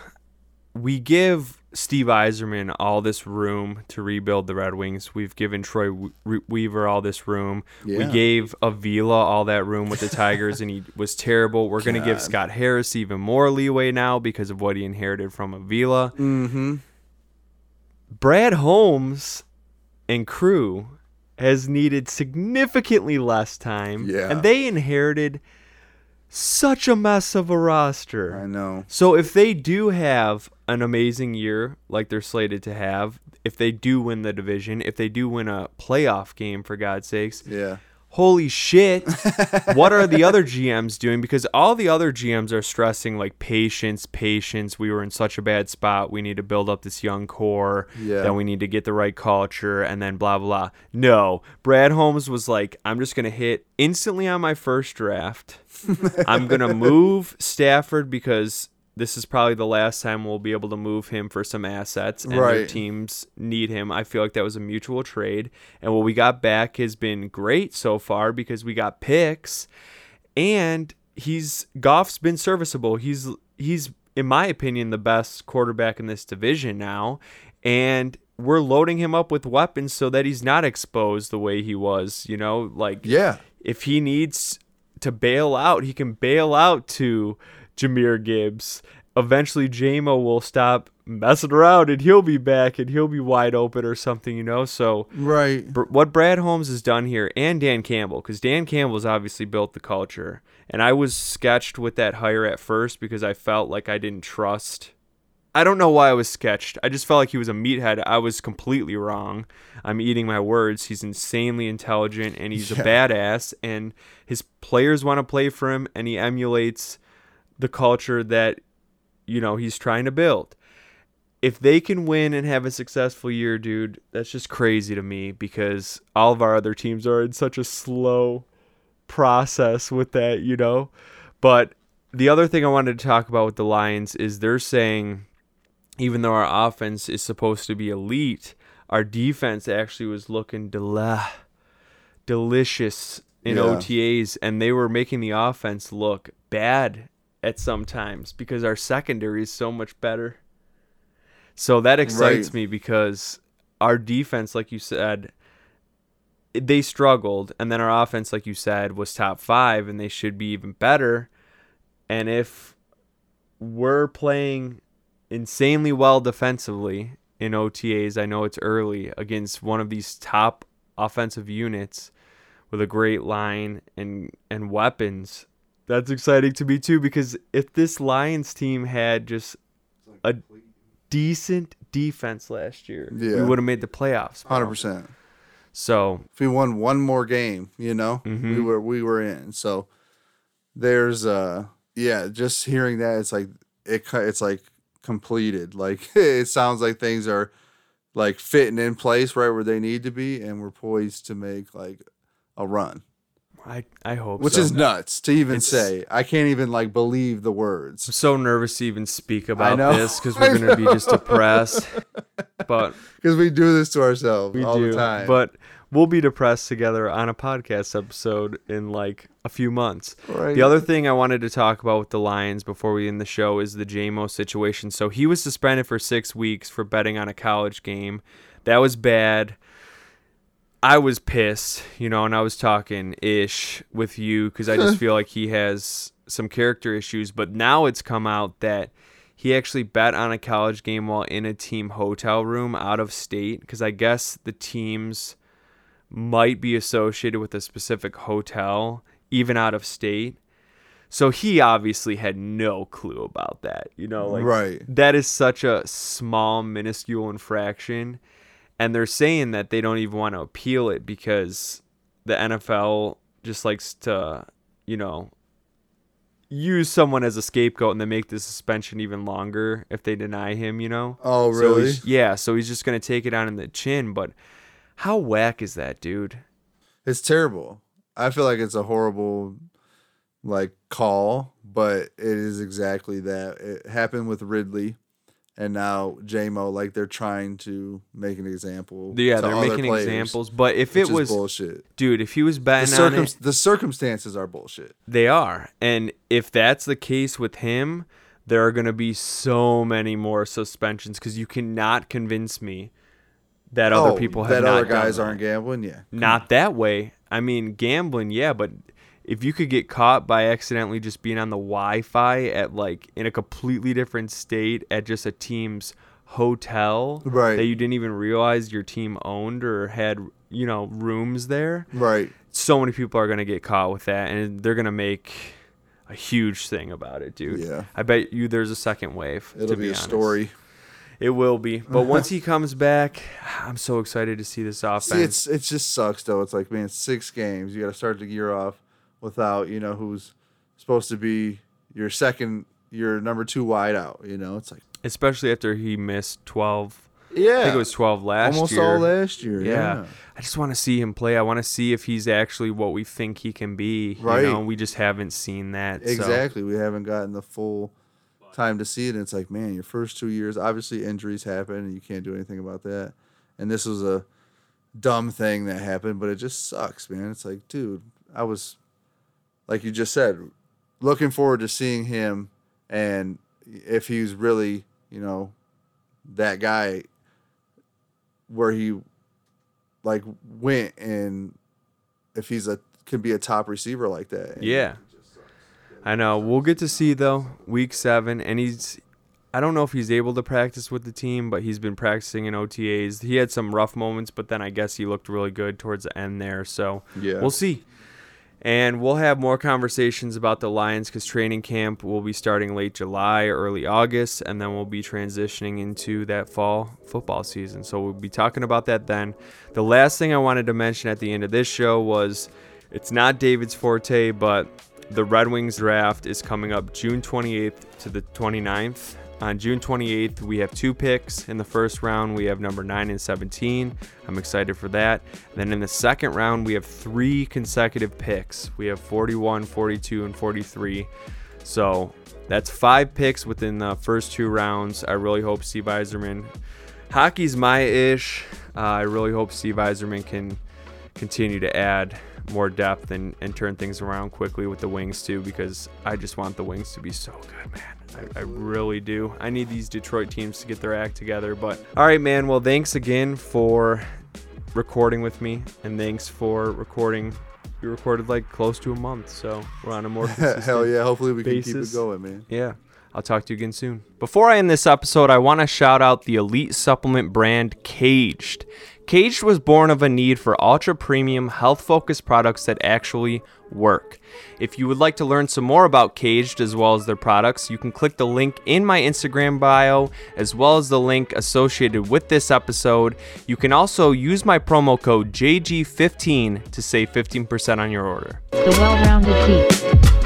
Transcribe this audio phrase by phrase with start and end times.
[0.73, 5.13] We give Steve Yzerman all this room to rebuild the Red Wings.
[5.13, 6.09] We've given Troy
[6.47, 7.63] Weaver all this room.
[7.85, 11.69] We gave Avila all that room with the Tigers, and he was terrible.
[11.69, 15.33] We're going to give Scott Harris even more leeway now because of what he inherited
[15.33, 16.13] from Avila.
[16.17, 16.75] Mm-hmm.
[18.19, 19.43] Brad Holmes
[20.07, 20.87] and crew
[21.37, 24.07] has needed significantly less time.
[24.09, 24.29] Yeah.
[24.29, 25.41] And they inherited
[26.35, 28.37] such a mess of a roster.
[28.37, 28.83] I know.
[28.87, 33.71] So if they do have an amazing year like they're slated to have, if they
[33.71, 37.77] do win the division, if they do win a playoff game for God's sakes, Yeah.
[38.15, 39.03] Holy shit,
[39.73, 41.19] what are the other GMs doing?
[41.19, 44.79] Because all the other GMs are stressing like patience, patience.
[44.79, 46.11] We were in such a bad spot.
[46.13, 47.89] We need to build up this young core.
[47.99, 48.21] Yeah.
[48.21, 50.69] Then we need to get the right culture and then blah, blah, blah.
[50.93, 55.59] No, Brad Holmes was like, I'm just going to hit instantly on my first draft.
[56.25, 60.69] I'm going to move Stafford because this is probably the last time we'll be able
[60.69, 62.69] to move him for some assets and their Right.
[62.69, 63.91] teams need him.
[63.91, 65.49] I feel like that was a mutual trade.
[65.81, 69.67] And what we got back has been great so far because we got picks
[70.37, 72.95] and he's Goff's been serviceable.
[72.97, 73.27] He's
[73.57, 77.19] he's in my opinion the best quarterback in this division now
[77.63, 81.73] and we're loading him up with weapons so that he's not exposed the way he
[81.75, 83.37] was, you know, like Yeah.
[83.61, 84.59] if he needs
[85.01, 87.37] to bail out, he can bail out to
[87.77, 88.81] Jahmyr Gibbs.
[89.17, 93.85] Eventually, Jamo will stop messing around and he'll be back and he'll be wide open
[93.85, 94.65] or something, you know?
[94.65, 95.71] So, Right.
[95.71, 99.71] Br- what Brad Holmes has done here and Dan Campbell, because Dan Campbell's obviously built
[99.73, 100.41] the culture.
[100.69, 104.23] And I was sketched with that hire at first because I felt like I didn't
[104.23, 104.91] trust.
[105.53, 106.77] I don't know why I was sketched.
[106.83, 108.03] I just felt like he was a meathead.
[108.05, 109.45] I was completely wrong.
[109.85, 110.85] I'm eating my words.
[110.87, 113.53] He's insanely intelligent and he's a badass.
[113.63, 113.93] And
[114.25, 116.99] his players want to play for him and he emulates
[117.59, 118.59] the culture that,
[119.25, 120.55] you know, he's trying to build
[121.41, 125.31] if they can win and have a successful year, dude, that's just crazy to me
[125.31, 128.45] because all of our other teams are in such a slow
[129.07, 130.89] process with that, you know.
[131.41, 131.73] But
[132.11, 135.25] the other thing I wanted to talk about with the Lions is they're saying
[135.99, 138.55] even though our offense is supposed to be elite,
[138.89, 141.21] our defense actually was looking del-
[142.25, 143.63] delicious in Yeah.
[143.63, 147.09] OTAs and they were making the offense look bad
[147.45, 150.37] at some times because our secondary is so much better.
[151.53, 152.53] So that excites Right.
[152.53, 153.39] me because
[153.79, 155.31] our defense, like you said,
[156.53, 160.37] they struggled, and then our offense, like you said, was top five, and they should
[160.37, 161.29] be even better.
[162.09, 162.75] And if
[163.59, 164.81] we're playing
[165.29, 170.65] insanely well defensively in OTAs, I know it's early against one of these top
[170.97, 172.11] offensive units
[172.71, 175.45] with a great line and and weapons.
[175.87, 179.55] That's exciting to me too because if this Lions team had just
[180.23, 180.35] a
[181.09, 184.43] decent defense last year, we would have made the playoffs.
[184.43, 185.09] Hundred percent.
[185.71, 188.63] So If we won one more game, you know, we Mhm.
[188.65, 189.51] were we were in.
[189.51, 189.87] So
[190.75, 191.65] there's uh
[191.95, 193.49] yeah, just hearing that it's like
[193.85, 194.61] it it's like
[195.01, 195.75] completed.
[195.75, 197.51] Like it sounds like things are
[198.13, 201.75] like fitting in place right where they need to be, and we're poised to make
[201.75, 202.01] like
[202.57, 203.03] a run,
[203.65, 204.61] I I hope which so.
[204.61, 206.05] is nuts to even It's- say.
[206.11, 210.19] I can't even like believe the words I'm so nervous to even speak about this
[210.19, 211.87] because we're gonna be just depressed.
[212.67, 214.91] But because we do this to ourselves we all do.
[214.91, 215.27] the time.
[215.27, 215.55] But
[215.91, 220.15] we'll be depressed together on a podcast episode in like a few months.
[220.27, 220.53] Right.
[220.55, 223.25] The other thing I wanted to talk about with the Lions before we end the
[223.25, 224.91] show is the Jamo situation.
[224.91, 228.21] So he was suspended for six weeks for betting on a college game.
[228.65, 229.55] That was bad.
[230.85, 234.99] I was pissed, you know, and I was talking ish with you because I just
[234.99, 237.31] feel like he has some character issues.
[237.31, 238.91] But now it's come out that
[239.35, 243.11] he actually bet on a college game while in a team hotel room out of
[243.11, 245.35] state because I guess the teams
[246.11, 250.37] might be associated with a specific hotel, even out of state.
[251.09, 254.83] So he obviously had no clue about that, you know, like Right.
[254.87, 258.19] that is such a small, minuscule infraction.
[258.77, 261.81] And they're saying that they don't even want to appeal it because
[262.25, 264.45] the NFL just likes to,
[264.85, 265.29] you know,
[266.49, 270.55] use someone as a scapegoat and then make the suspension even longer if they deny
[270.55, 271.17] him, you know?
[271.23, 271.83] oh really?
[271.85, 274.13] he's- yeah, so he's just going to take it on in the chin.
[274.13, 274.31] But
[274.97, 276.39] how whack is that, dude?
[277.05, 277.81] It's terrible.
[278.17, 279.55] I feel like it's a horrible
[280.43, 283.57] like call, but it is exactly that.
[283.59, 284.95] It happened with Ridley
[285.57, 289.13] and now Jamo like they're trying to make an example.
[289.17, 290.49] Yeah, they're other making players, examples.
[290.49, 291.85] But if it was, bullshit.
[291.95, 294.95] dude, if he was The, betting on circum- it, the circumstances are bullshit.
[295.07, 295.69] They are.
[295.79, 298.05] And if that's the case with him,
[298.47, 302.91] there are going to be so many more suspensions because you cannot convince me
[303.71, 305.83] that other Oh, people have that other guys aren't gambling.
[305.83, 307.13] Yeah, Not that way.
[307.31, 308.71] I mean, gambling, yeah, but
[309.27, 313.25] if you could get caught by accidentally just being on the Wi-Fi at like in
[313.25, 315.93] a completely different state at just a team's
[316.25, 317.55] hotel Right.
[317.55, 320.19] that you didn't even realize your team owned or had,
[320.49, 322.31] you know, rooms there, right.
[322.51, 325.31] so many people are going to get caught with that and they're going to make
[326.09, 327.59] a huge thing about it, dude.
[327.61, 327.85] Yeah.
[327.95, 329.53] I bet you there's a second wave.
[329.55, 330.03] It'll to be, a honest.
[330.03, 330.51] story.
[331.19, 331.77] It will be.
[331.79, 333.23] But once he comes back,
[333.61, 335.05] I'm so excited to see this offense.
[335.05, 336.41] See, it's it just sucks though.
[336.41, 337.73] It's like man, six games.
[337.73, 338.75] You got to start the year off
[339.25, 340.33] without you know who's
[340.77, 341.59] supposed to be
[341.93, 344.21] your second, your number two wide out.
[344.23, 347.09] You know, it's like Especially after he missed 12.
[347.35, 348.83] yeah, I think it was 12 last almost year.
[348.83, 349.61] all last year.
[349.61, 349.71] Yeah.
[349.71, 350.05] Yeah,
[350.37, 351.37] I just want to see him play.
[351.37, 354.17] I want to see if he's actually what we think he can be.
[354.21, 354.43] Right.
[354.45, 356.03] You know, we just haven't seen that.
[356.03, 356.63] so- exactly.
[356.63, 357.91] We haven't gotten the full
[358.53, 359.15] time to see it.
[359.15, 362.33] And it's like man, your first two years, obviously injuries happen, and you can't do
[362.35, 363.13] anything about that.
[363.57, 364.25] And this was a
[364.99, 367.31] dumb thing that happened, but it just sucks, man.
[367.31, 368.01] It's like, dude,
[368.33, 368.77] I was
[369.67, 370.39] like you just said,
[371.01, 372.49] looking forward to seeing him
[372.89, 375.51] and if he's really, you know,
[376.35, 377.03] that guy
[378.47, 378.95] where he
[380.03, 380.23] like
[380.59, 381.57] went and
[382.35, 384.61] if he's a could be a top receiver like that.
[384.63, 384.95] Yeah.
[386.03, 386.37] I know.
[386.37, 388.99] We'll get to see though week 7 and he's
[389.53, 392.45] I don't know if he's able to practice with the team, but he's been practicing
[392.45, 393.23] in OTAs.
[393.23, 396.17] He had some rough moments, but then I guess he looked really good towards the
[396.17, 396.65] end there.
[396.65, 397.39] So Yeah.
[397.39, 397.83] we'll see.
[398.65, 402.95] And we'll have more conversations about the Lions because training camp will be starting late
[402.95, 407.83] July, early August, and then we'll be transitioning into that fall football season.
[407.83, 409.35] So we'll be talking about that then.
[409.73, 412.49] The last thing I wanted to mention at the end of this show was
[412.89, 414.67] it's not David's forte, but
[415.11, 419.13] the Red Wings draft is coming up June 28th to the 29th.
[419.41, 421.49] On June 28th, we have two picks.
[421.49, 423.97] In the first round, we have number 9 and 17.
[424.27, 425.21] I'm excited for that.
[425.55, 428.71] Then in the second round, we have three consecutive picks.
[428.77, 431.05] We have 41, 42, and 43.
[431.63, 432.13] So
[432.47, 435.03] that's five picks within the first two rounds.
[435.03, 436.45] I really hope Steve Yzerman.
[437.11, 438.45] Hockey's my ish.
[438.75, 440.57] Uh, I really hope Steve Yzerman can
[441.13, 442.17] continue to add
[442.51, 446.37] more depth and, and turn things around quickly with the wings too because I just
[446.37, 447.94] want the wings to be so good, man.
[448.15, 449.33] I, I really do.
[449.39, 451.55] I need these Detroit teams to get their act together.
[451.55, 452.47] But all right, man.
[452.47, 454.01] Well, thanks again for
[454.73, 457.33] recording with me, and thanks for recording.
[457.81, 461.03] We recorded like close to a month, so we're on a more consistent Hell yeah.
[461.03, 462.45] Hopefully we can keep it going, man.
[462.49, 462.73] yeah.
[463.13, 464.03] I'll talk to you again soon.
[464.19, 468.65] Before I end this episode, I want to shout out the elite supplement brand Kaged.
[469.07, 473.41] Kaged was born of a need for ultra premium, health focused products that actually
[473.75, 474.19] work.
[474.59, 477.69] If you would like to learn some more about Kaged as well as their products,
[477.69, 482.09] you can click the link in my Instagram bio as well as the link associated
[482.09, 483.15] with this episode.
[483.47, 488.41] You can also use my promo code JG15 to save 15% on your order.
[488.51, 490.24] The well-rounded geek.